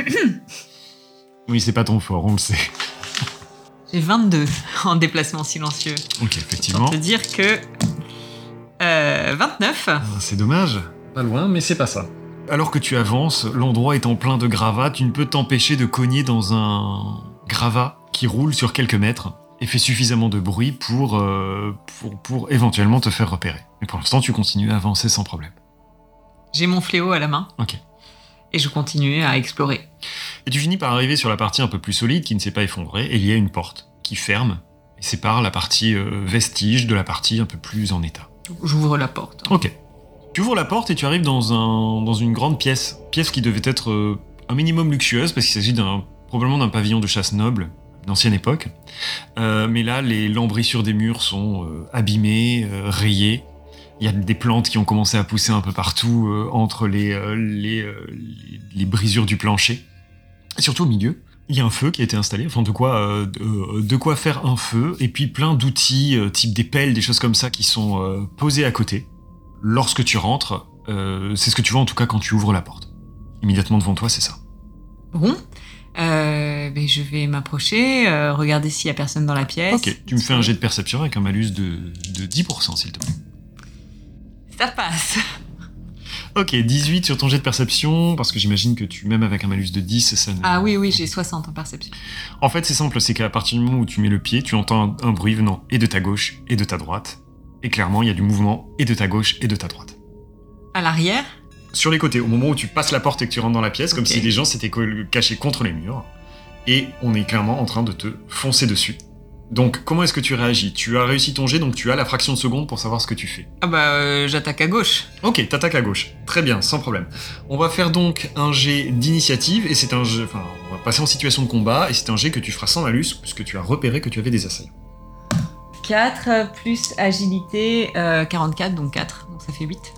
[1.49, 2.55] Oui, c'est pas ton fort, on le sait.
[3.93, 4.45] J'ai 22
[4.85, 5.95] en déplacement silencieux.
[6.23, 6.81] Ok, effectivement.
[6.85, 7.59] Pour te dire que...
[8.83, 10.81] Euh, 29 Ah, C'est dommage.
[11.13, 12.07] Pas loin, mais c'est pas ça.
[12.51, 16.25] Alors que tu avances, l'endroit étant plein de gravats, tu ne peux t'empêcher de cogner
[16.25, 21.79] dans un gravat qui roule sur quelques mètres et fait suffisamment de bruit pour, euh,
[22.01, 23.61] pour, pour éventuellement te faire repérer.
[23.81, 25.53] Mais pour l'instant, tu continues à avancer sans problème.
[26.53, 27.47] J'ai mon fléau à la main.
[27.59, 27.79] Ok.
[28.53, 29.89] Et je continue à explorer.
[30.45, 32.51] Et tu finis par arriver sur la partie un peu plus solide qui ne s'est
[32.51, 34.59] pas effondrée, et il y a une porte qui ferme
[34.99, 38.29] et sépare la partie euh, vestige de la partie un peu plus en état.
[38.65, 39.45] J'ouvre la porte.
[39.51, 39.71] Ok.
[40.33, 42.99] Tu ouvres la porte et tu arrives dans, un, dans une grande pièce.
[43.11, 45.75] Pièce qui devait être euh, un minimum luxueuse parce qu'il s'agit
[46.29, 47.71] probablement d'un pavillon de chasse noble
[48.07, 48.69] d'ancienne époque.
[49.39, 53.45] Euh, mais là, les lambrissures des murs sont euh, abîmées, euh, rayées.
[54.01, 57.15] Il y a des plantes qui ont commencé à pousser un peu partout entre les,
[57.37, 57.87] les,
[58.75, 59.85] les, brisures du plancher.
[60.57, 63.27] Surtout au milieu, il y a un feu qui a été installé, enfin de quoi,
[63.27, 67.35] de, quoi faire un feu, et puis plein d'outils, type des pelles, des choses comme
[67.35, 69.07] ça, qui sont euh, posés à côté.
[69.63, 72.53] Lorsque tu rentres, euh, c'est ce que tu vois en tout cas quand tu ouvres
[72.53, 72.89] la porte.
[73.43, 74.37] Immédiatement devant toi, c'est ça.
[75.13, 75.37] Bon.
[75.99, 79.75] Euh, ben, je vais m'approcher, euh, regarder s'il y a personne dans la pièce.
[79.75, 81.79] Ok, tu me fais un jet de perception avec un malus de,
[82.15, 83.15] de 10%, s'il te plaît.
[84.59, 85.19] Ça passe.
[86.37, 89.49] Ok, 18 sur ton jet de perception, parce que j'imagine que tu, même avec un
[89.49, 90.39] malus de 10, ça ne...
[90.45, 91.93] Ah oui, oui, j'ai 60 en perception.
[92.41, 94.55] En fait, c'est simple, c'est qu'à partir du moment où tu mets le pied, tu
[94.55, 97.21] entends un, un bruit venant et de ta gauche et de ta droite.
[97.63, 99.97] Et clairement, il y a du mouvement et de ta gauche et de ta droite.
[100.75, 101.25] À l'arrière?
[101.73, 103.61] Sur les côtés, au moment où tu passes la porte et que tu rentres dans
[103.61, 104.71] la pièce, comme si les gens s'étaient
[105.11, 106.05] cachés contre les murs.
[106.67, 108.99] Et on est clairement en train de te foncer dessus.
[109.51, 110.73] Donc, comment est-ce que tu réagis?
[110.73, 113.09] Tu as réussi ton jet, donc tu as la fraction de seconde pour savoir ce
[113.09, 113.49] que tu fais.
[113.61, 115.07] Ah bah, euh, j'attaque à gauche.
[115.25, 116.13] Ok, t'attaques à gauche.
[116.25, 117.07] Très bien, sans problème.
[117.49, 120.23] On va faire donc un jet d'initiative, et c'est un jet...
[120.23, 122.69] Enfin, on va passer en situation de combat, et c'est un jet que tu feras
[122.69, 124.71] sans malus, puisque tu as repéré que tu avais des assaillants.
[125.91, 129.93] 4 plus agilité, euh, 44, donc 4, donc ça fait 8.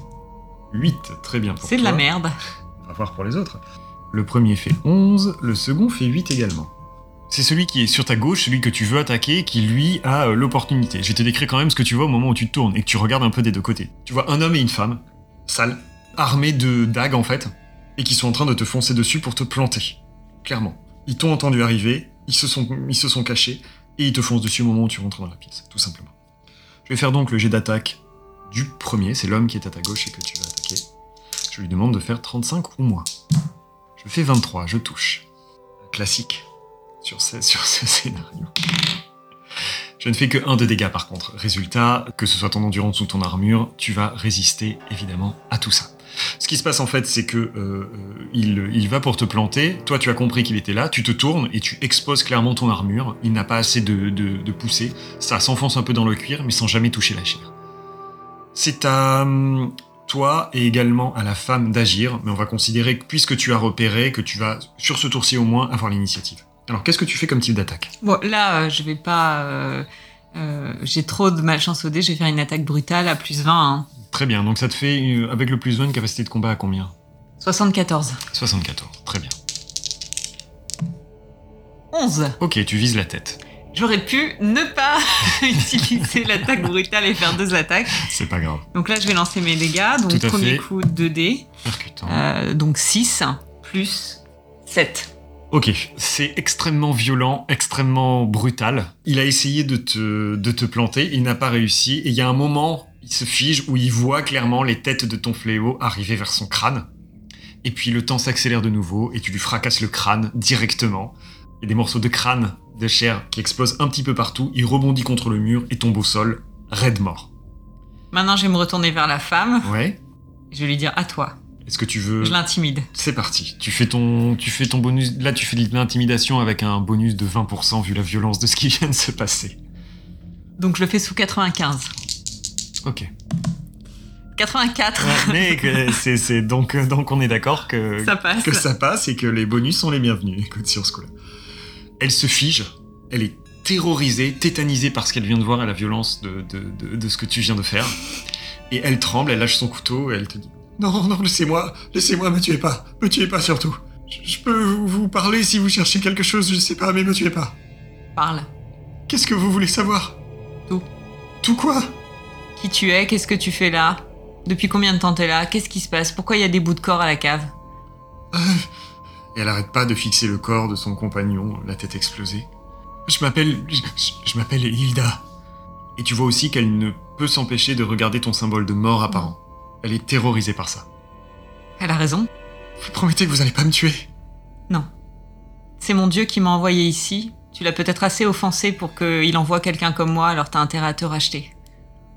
[0.72, 2.30] 8, très bien pour C'est de la merde.
[2.82, 3.60] On va voir pour les autres.
[4.10, 6.66] Le premier fait 11, le second fait 8 également.
[7.28, 10.28] C'est celui qui est sur ta gauche, celui que tu veux attaquer, qui lui a
[10.28, 11.02] euh, l'opportunité.
[11.02, 12.52] Je vais te décrire quand même ce que tu vois au moment où tu te
[12.52, 13.90] tournes et que tu regardes un peu des deux côtés.
[14.06, 14.98] Tu vois un homme et une femme,
[15.46, 15.76] sales,
[16.16, 17.50] armés de dagues en fait,
[17.98, 19.98] et qui sont en train de te foncer dessus pour te planter.
[20.42, 20.74] Clairement.
[21.06, 23.60] Ils t'ont entendu arriver, ils se, sont, ils se sont cachés,
[23.98, 26.10] et ils te foncent dessus au moment où tu rentres dans la pièce, tout simplement.
[26.84, 28.00] Je vais faire donc le jet d'attaque
[28.50, 30.76] du premier, c'est l'homme qui est à ta gauche et que tu vas attaquer.
[31.50, 33.04] Je lui demande de faire 35 ou moins.
[34.02, 35.26] Je fais 23, je touche.
[35.92, 36.42] Classique
[37.02, 38.46] sur ce, sur ce scénario.
[39.98, 41.36] Je ne fais que 1 de dégâts par contre.
[41.36, 45.70] Résultat, que ce soit ton endurance ou ton armure, tu vas résister évidemment à tout
[45.70, 45.90] ça.
[46.38, 47.86] Ce qui se passe en fait, c'est que euh, euh,
[48.32, 49.78] il, il va pour te planter.
[49.86, 50.88] Toi, tu as compris qu'il était là.
[50.88, 53.16] Tu te tournes et tu exposes clairement ton armure.
[53.22, 54.92] Il n'a pas assez de, de, poussée.
[55.18, 57.52] Ça s'enfonce un peu dans le cuir, mais sans jamais toucher la chair.
[58.54, 59.74] C'est à hum,
[60.06, 63.56] toi et également à la femme d'agir, mais on va considérer que puisque tu as
[63.56, 66.38] repéré que tu vas, sur ce tour-ci au moins, avoir l'initiative.
[66.68, 67.90] Alors, qu'est-ce que tu fais comme type d'attaque?
[68.02, 69.84] Bon, là, euh, je vais pas...
[70.82, 73.52] J'ai trop de malchance au dé, je vais faire une attaque brutale à plus 20.
[73.52, 73.86] hein.
[74.12, 76.50] Très bien, donc ça te fait, euh, avec le plus 1, une capacité de combat
[76.50, 76.90] à combien?
[77.38, 78.12] 74.
[78.32, 79.30] 74, très bien.
[81.92, 82.30] 11.
[82.40, 83.40] Ok, tu vises la tête.
[83.74, 84.98] J'aurais pu ne pas
[85.42, 87.88] utiliser l'attaque brutale et faire deux attaques.
[88.10, 88.60] C'est pas grave.
[88.74, 89.96] Donc là, je vais lancer mes dégâts.
[90.00, 90.58] Donc Tout à premier fait.
[90.58, 91.46] coup 2 dés.
[91.64, 92.06] Percutant.
[92.10, 93.24] Euh, donc 6
[93.62, 94.20] plus
[94.66, 95.16] 7.
[95.52, 98.86] Ok, c'est extrêmement violent, extrêmement brutal.
[99.04, 102.22] Il a essayé de te, de te planter, il n'a pas réussi, et il y
[102.22, 105.76] a un moment, il se fige où il voit clairement les têtes de ton fléau
[105.80, 106.86] arriver vers son crâne.
[107.64, 111.14] Et puis le temps s'accélère de nouveau, et tu lui fracasses le crâne directement.
[111.60, 114.50] Il y a des morceaux de crâne, de chair qui explosent un petit peu partout,
[114.54, 117.30] il rebondit contre le mur et tombe au sol, raide mort.
[118.12, 119.62] Maintenant, je vais me retourner vers la femme.
[119.70, 119.98] Ouais
[120.50, 121.36] Je vais lui dire à toi.
[121.66, 122.24] Est-ce que tu veux...
[122.24, 122.80] Je l'intimide.
[122.92, 123.56] C'est parti.
[123.60, 125.12] Tu fais ton, tu fais ton bonus.
[125.20, 128.56] Là, tu fais de l'intimidation avec un bonus de 20% vu la violence de ce
[128.56, 129.58] qui vient de se passer.
[130.58, 131.88] Donc je le fais sous 95.
[132.84, 133.08] Ok.
[134.36, 135.04] 84.
[135.32, 138.42] Ouais, mais c'est, c'est- donc, donc on est d'accord que Ça passe.
[138.42, 140.44] que ça passe et que les bonus sont les bienvenus.
[140.46, 141.08] Écoute sur ce coup-là.
[142.00, 142.64] Elle se fige.
[143.10, 146.64] Elle est terrorisée, tétanisée par ce qu'elle vient de voir et la violence de, de,
[146.90, 147.86] de, de ce que tu viens de faire.
[148.72, 149.30] Et elle tremble.
[149.30, 150.48] Elle lâche son couteau et elle te dit
[150.80, 153.76] Non, non, laissez-moi, laissez-moi, me tuez pas, me tuez pas surtout.
[154.10, 157.04] Je, je peux vous, vous parler si vous cherchez quelque chose, je sais pas, mais
[157.04, 157.54] me tuez pas.
[158.16, 158.42] Parle.
[159.08, 160.16] Qu'est-ce que vous voulez savoir?
[160.68, 160.82] Tout.
[161.42, 161.82] Tout quoi?
[162.62, 163.96] Qui tu es Qu'est-ce que tu fais là?
[164.46, 165.46] Depuis combien de temps t'es là?
[165.46, 166.12] Qu'est-ce qui se passe?
[166.12, 167.44] Pourquoi il y a des bouts de corps à la cave?
[168.32, 168.38] Et
[169.40, 172.46] elle arrête pas de fixer le corps de son compagnon, la tête explosée.
[173.08, 173.64] Je m'appelle.
[174.24, 175.22] Je m'appelle Hilda.
[175.98, 179.40] Et tu vois aussi qu'elle ne peut s'empêcher de regarder ton symbole de mort apparent.
[179.82, 180.86] Elle est terrorisée par ça.
[181.80, 182.28] Elle a raison.
[182.80, 184.08] Vous promettez que vous allez pas me tuer?
[184.70, 184.84] Non.
[185.80, 187.32] C'est mon Dieu qui m'a envoyé ici.
[187.52, 190.94] Tu l'as peut-être assez offensé pour qu'il envoie quelqu'un comme moi, alors t'as intérêt à
[190.94, 191.51] te racheter.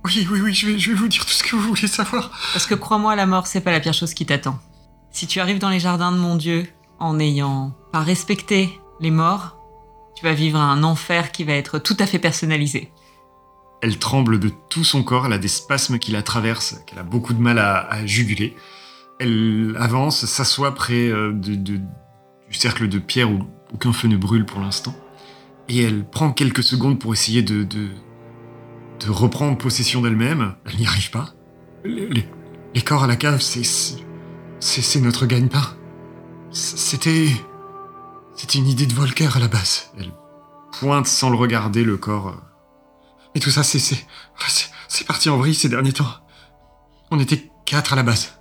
[0.05, 2.29] Oui, oui, oui, je vais, je vais vous dire tout ce que vous voulez savoir.
[2.53, 4.59] Parce que crois-moi, la mort, c'est pas la pire chose qui t'attend.
[5.11, 6.67] Si tu arrives dans les jardins de mon Dieu
[6.99, 9.57] en n'ayant pas respecté les morts,
[10.15, 12.91] tu vas vivre un enfer qui va être tout à fait personnalisé.
[13.81, 17.03] Elle tremble de tout son corps, elle a des spasmes qui la traversent, qu'elle a
[17.03, 18.55] beaucoup de mal à, à juguler.
[19.19, 21.77] Elle avance, s'assoit près euh, de- de-
[22.49, 23.39] du cercle de pierre où
[23.73, 24.95] aucun feu ne brûle pour l'instant.
[25.67, 27.89] Et elle prend quelques secondes pour essayer de, de,
[29.05, 30.55] de reprendre possession d'elle-même.
[30.65, 31.29] Elle n'y arrive pas.
[31.83, 32.27] Les,
[32.83, 33.63] corps à la cave, c'est
[34.59, 35.75] c'est- notre gagne-pain.
[36.51, 37.29] C'était
[38.35, 39.91] c'était une idée de Volker à la base.
[39.99, 40.11] Elle
[40.79, 42.29] pointe sans le regarder le corps.
[42.29, 42.41] euh,
[43.35, 46.11] et tout ça, c'est, c'est, parti en vrille ces derniers temps.
[47.11, 48.33] On était quatre à la base.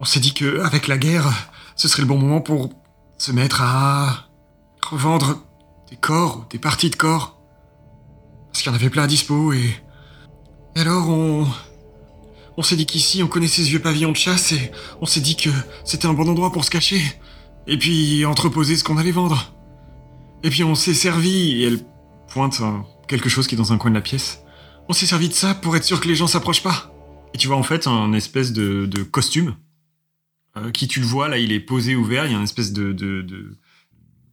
[0.00, 1.30] On s'est dit que, avec la guerre,
[1.76, 2.70] ce serait le bon moment pour
[3.18, 4.26] se mettre à
[4.82, 5.42] revendre
[5.90, 7.38] des corps, des parties de corps.
[8.48, 9.82] Parce qu'il y en avait plein à dispo et
[10.74, 15.20] alors on, s'est dit qu'ici on connaissait ce vieux pavillon de chasse et on s'est
[15.20, 15.50] dit que
[15.84, 17.00] c'était un bon endroit pour se cacher.
[17.66, 19.54] Et puis entreposer ce qu'on allait vendre.
[20.42, 21.80] Et puis on s'est servi et elle
[22.32, 24.40] pointe un- quelque chose qui est dans un coin de la pièce.
[24.88, 26.92] On s'est servi de ça pour être sûr que les gens s'approchent pas.
[27.34, 29.54] Et tu vois en fait un espèce de, costume
[30.56, 32.72] euh, qui tu le vois là, il est posé ouvert, il y a une espèce
[32.72, 32.92] de,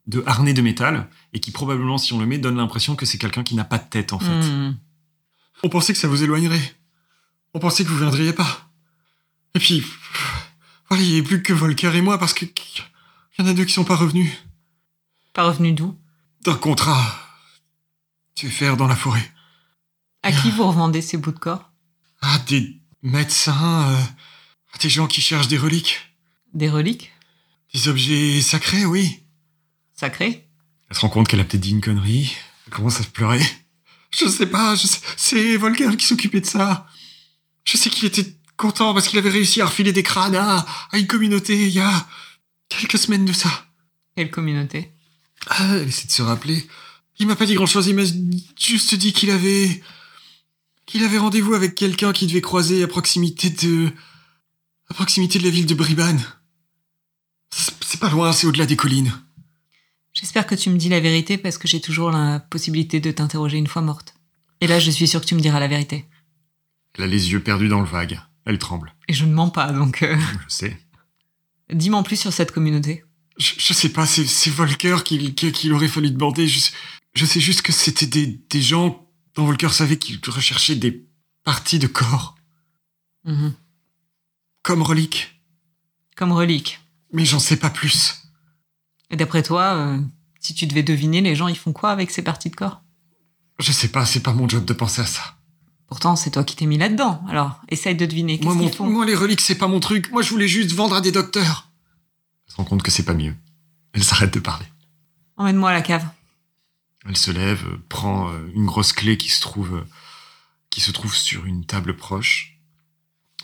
[0.09, 3.17] de harnais de métal et qui probablement si on le met donne l'impression que c'est
[3.17, 4.41] quelqu'un qui n'a pas de tête en fait.
[4.41, 4.75] Hmm.
[5.63, 6.75] On pensait que ça vous éloignerait.
[7.53, 8.69] On pensait que vous viendriez pas.
[9.55, 9.83] Et puis
[10.89, 13.65] voilà, il n'y avait plus que Volker et moi parce que y en a deux
[13.65, 14.31] qui sont pas revenus
[15.33, 15.97] Pas revenu d'où?
[16.43, 17.15] D'un contrat.
[18.35, 19.31] Tu faire dans la forêt.
[20.23, 21.71] À qui vous revendez ces bouts de corps?
[22.21, 24.03] Ah, des médecins, euh,
[24.81, 25.99] des gens qui cherchent des reliques,
[26.53, 27.11] Des reliques?
[27.73, 29.23] Des objets sacrés, oui.
[29.93, 30.47] Sacrés?
[30.89, 32.35] Elle se rend compte qu'elle a peut-être dit une connerie.
[32.65, 33.41] Elle commence à pleurer.
[34.11, 36.87] Je sais pas, je sais- c'est Volker qui s'occupait de ça.
[37.65, 40.97] Je sais qu'il était content parce qu'il avait réussi à refiler des crânes à, à
[40.97, 42.07] une communauté il y a
[42.69, 43.65] quelques semaines de ça.
[44.15, 44.91] Quelle communauté?
[45.47, 46.67] Ah, elle essaie de se rappeler.
[47.19, 48.03] Il m'a pas dit grand chose, il m'a
[48.59, 49.81] juste dit qu'il avait.
[50.85, 53.91] qu'il avait rendez-vous avec quelqu'un qui devait croiser à proximité de.
[54.89, 56.21] à proximité de la ville de Bribane.
[57.51, 59.11] C'est pas loin, c'est au-delà des collines.
[60.19, 63.57] J'espère que tu me dis la vérité parce que j'ai toujours la possibilité de t'interroger
[63.57, 64.15] une fois morte.
[64.61, 66.05] Et là, je suis sûre que tu me diras la vérité.
[66.97, 68.19] Elle a les yeux perdus dans le vague.
[68.45, 68.93] Elle tremble.
[69.07, 70.77] Et je ne mens pas, donc euh, Je sais.
[71.71, 73.03] dis-moi en plus sur cette communauté.
[73.37, 76.47] Je, je sais pas, c'est Volker qu'il aurait fallu demander.
[76.47, 76.73] Je, sais-
[77.13, 81.07] je sais juste que c'était des, des gens dont Volker savait qu'ils recherchaient des
[81.45, 82.35] parties de corps,
[83.23, 83.53] Mhm.
[84.63, 85.41] comme reliques.
[86.17, 86.79] Comme relique.
[87.13, 88.15] Mais j'en sais pas plus.
[89.09, 89.99] Et d'après toi, euh,
[90.39, 92.81] si tu devais deviner, les gens, ils font quoi avec ces parties de corps?
[93.59, 95.35] Je sais pas, c'est pas mon job de penser à ça.
[95.87, 97.21] Pourtant, c'est toi qui t'es mis là-dedans.
[97.27, 98.39] Alors, essaye de deviner.
[98.39, 98.89] Qu'est-ce qu'ils font?
[98.89, 100.11] moi, les reliques, c'est pas mon truc.
[100.11, 101.69] Moi, je voulais juste vendre à des docteurs.
[102.47, 103.35] Elle se rend compte que c'est pas mieux.
[103.93, 104.67] Elle s'arrête de parler.
[105.35, 106.05] Emmène-moi à la cave.
[107.07, 109.83] Elle se lève, euh, prend euh, une grosse clé qui se trouve,
[110.69, 112.59] qui se trouve sur une table proche,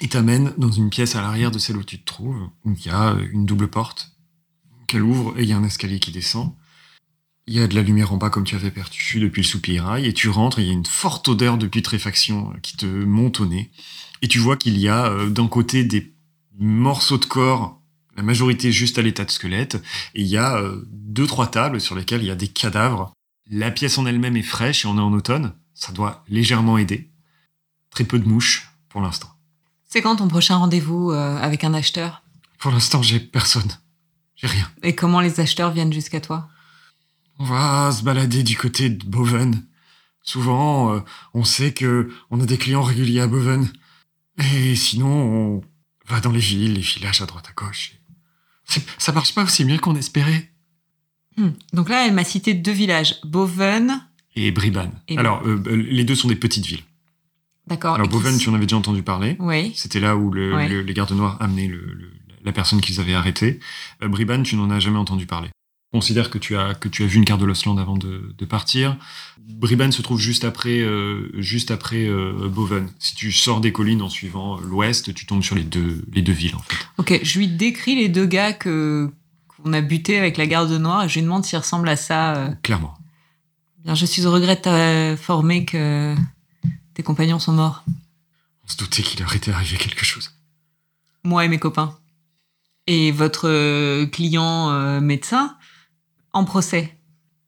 [0.02, 2.86] et t'amène dans une pièce à l'arrière de celle où tu te trouves, où il
[2.86, 4.15] y a une double porte.
[4.88, 6.54] Qu'elle ouvre et il y a un escalier qui descend.
[7.48, 10.06] Il y a de la lumière en bas comme tu avais perçu depuis le soupirail
[10.06, 13.40] et tu rentres et il y a une forte odeur de putréfaction qui te monte
[13.40, 13.72] au nez.
[14.22, 16.14] Et tu vois qu'il y a euh, d'un côté des
[16.58, 17.80] morceaux de corps,
[18.16, 19.76] la majorité juste à l'état de squelette,
[20.16, 23.14] et il y a euh, deux trois tables sur lesquelles il y a des cadavres.
[23.48, 27.12] La pièce en elle-même est fraîche et on est en automne, ça doit légèrement aider.
[27.92, 29.30] Très peu de mouches pour l'instant.
[29.88, 32.24] C'est quand ton prochain rendez-vous euh, avec un acheteur?
[32.58, 33.72] Pour l'instant, j'ai personne.
[34.36, 34.70] J'ai rien.
[34.84, 36.50] Et comment les acheteurs viennent jusqu'à toi?
[37.40, 39.64] On va se balader du côté de Boven.
[40.24, 41.00] Souvent, euh,
[41.34, 43.70] on sait que on a des clients réguliers à Boven.
[44.38, 45.08] Et sinon,
[45.58, 45.64] on
[46.08, 47.94] va dans les villes, les villages à droite à gauche.
[48.98, 50.50] Ça marche pas aussi bien qu'on espérait.
[51.38, 51.50] Hmm.
[51.74, 54.02] Donc là, elle m'a cité deux villages, Boven.
[54.36, 54.92] Et Bribane.
[55.08, 56.84] Et- Alors, euh, euh, les deux sont des petites villes.
[57.68, 57.96] D'accord.
[57.96, 59.36] Alors, Boven, tu en avais déjà entendu parler.
[59.40, 59.72] Oui.
[59.76, 60.68] C'était là où le- Ouais.
[60.70, 62.12] le- les gardes noirs amenaient le- le-
[62.46, 63.60] la personne qu'ils avaient arrêtée.
[64.02, 65.50] Euh, Bribane, tu n'en as jamais entendu parler.
[65.92, 68.46] Considère que tu as, que tu as vu une carte de l'Osland avant de, de
[68.46, 68.98] partir.
[69.40, 72.90] Bribane se trouve juste après, euh, juste après euh, Boven.
[73.00, 76.34] Si tu sors des collines en suivant l'ouest, tu tombes sur les deux, les deux
[76.34, 76.76] villes, en fait.
[76.98, 79.10] Ok, je lui décris les deux gars que
[79.48, 82.54] qu'on a butés avec la garde noire et je lui demande s'ils ressemblent à ça.
[82.62, 82.94] Clairement.
[83.86, 86.14] Bien, je suis au regret de t'informer que
[86.94, 87.86] tes compagnons sont morts.
[88.66, 90.34] On se doutait qu'il leur était arrivé quelque chose.
[91.24, 91.96] Moi et mes copains.
[92.88, 95.58] Et votre euh, client euh, médecin
[96.34, 96.98] en procès.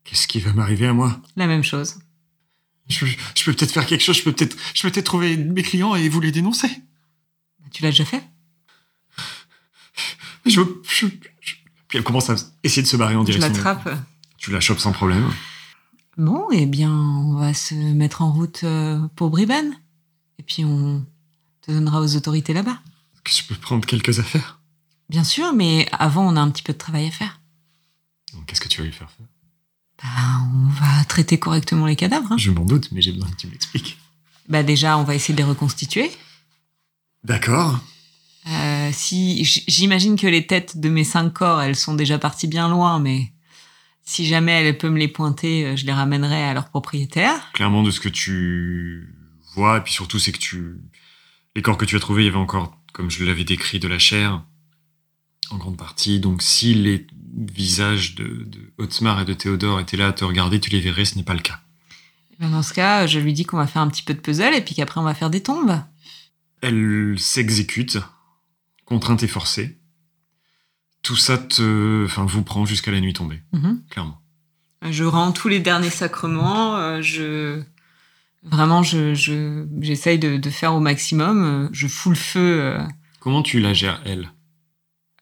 [0.04, 1.20] Qu'est-ce qui va m'arriver à moi?
[1.36, 2.00] La même chose.
[2.88, 5.96] je, je peux peut-être faire quelque chose, je peux peut-être je peux trouver mes clients
[5.96, 6.70] et vous les dénoncer.
[7.72, 8.24] Tu l'as déjà fait
[10.46, 11.08] Je, je-
[11.42, 11.56] je-
[11.88, 13.50] Puis elle commence à essayer de se barrer en Je direction.
[13.64, 13.90] l'attrape.
[14.38, 15.30] Tu la chopes sans problème.
[16.18, 19.74] Bon, eh bien, on va se mettre en route euh, pour Bribane.
[20.40, 21.06] Et puis on
[21.62, 22.80] te donnera aux autorités là-bas.
[23.16, 24.57] Est-ce que je peux prendre quelques affaires?
[25.10, 27.40] Bien sûr, mais avant, on a un petit peu de travail à faire.
[28.46, 29.26] Qu'est-ce que tu vas lui faire faire?
[30.04, 32.32] Bah, on va traiter correctement les cadavres.
[32.32, 32.38] hein.
[32.38, 33.98] Je m'en doute, mais j'ai besoin que tu m'expliques.
[34.48, 36.12] Bah déjà, on va essayer de les reconstituer.
[37.24, 37.80] D'accord.
[38.48, 42.70] Euh, si j'imagine que les têtes de mes cinq corps, elles sont déjà parties bien
[42.70, 43.32] loin, mais
[44.06, 47.52] si jamais elle peut me les pointer, euh, je les ramènerai à leur propriétaire.
[47.54, 49.14] Clairement, de ce que tu
[49.56, 50.78] vois, et puis surtout, c'est que tu.
[51.56, 53.88] Les corps que tu as trouvés, il y avait encore, comme je l'avais décrit, de
[53.90, 54.46] la chair,
[55.52, 56.20] en grande partie.
[56.20, 57.06] Donc, si les
[57.36, 61.06] visages de, de Otmar et de Théodore étaient là à te regarder, tu les verrais,
[61.06, 61.60] ce n'est pas le cas.
[62.40, 64.54] Ben, dans ce cas, je lui dis qu'on va faire un petit peu de puzzle
[64.54, 65.80] et puis qu'après on va faire des tombes.
[66.62, 67.98] Elle s'exécute,
[68.86, 69.78] contrainte et forcée.
[71.04, 73.82] Tout ça te, enfin, vous prend jusqu'à la nuit tombée, Mhm.
[73.90, 74.22] clairement.
[74.90, 76.76] Je rends tous les derniers sacrements.
[76.78, 77.62] euh, je
[78.44, 81.44] vraiment, je je- j'essaye de, de faire au maximum.
[81.44, 82.62] euh, Je fous le feu.
[82.62, 82.84] euh,
[83.20, 84.30] Comment tu la gères, elle?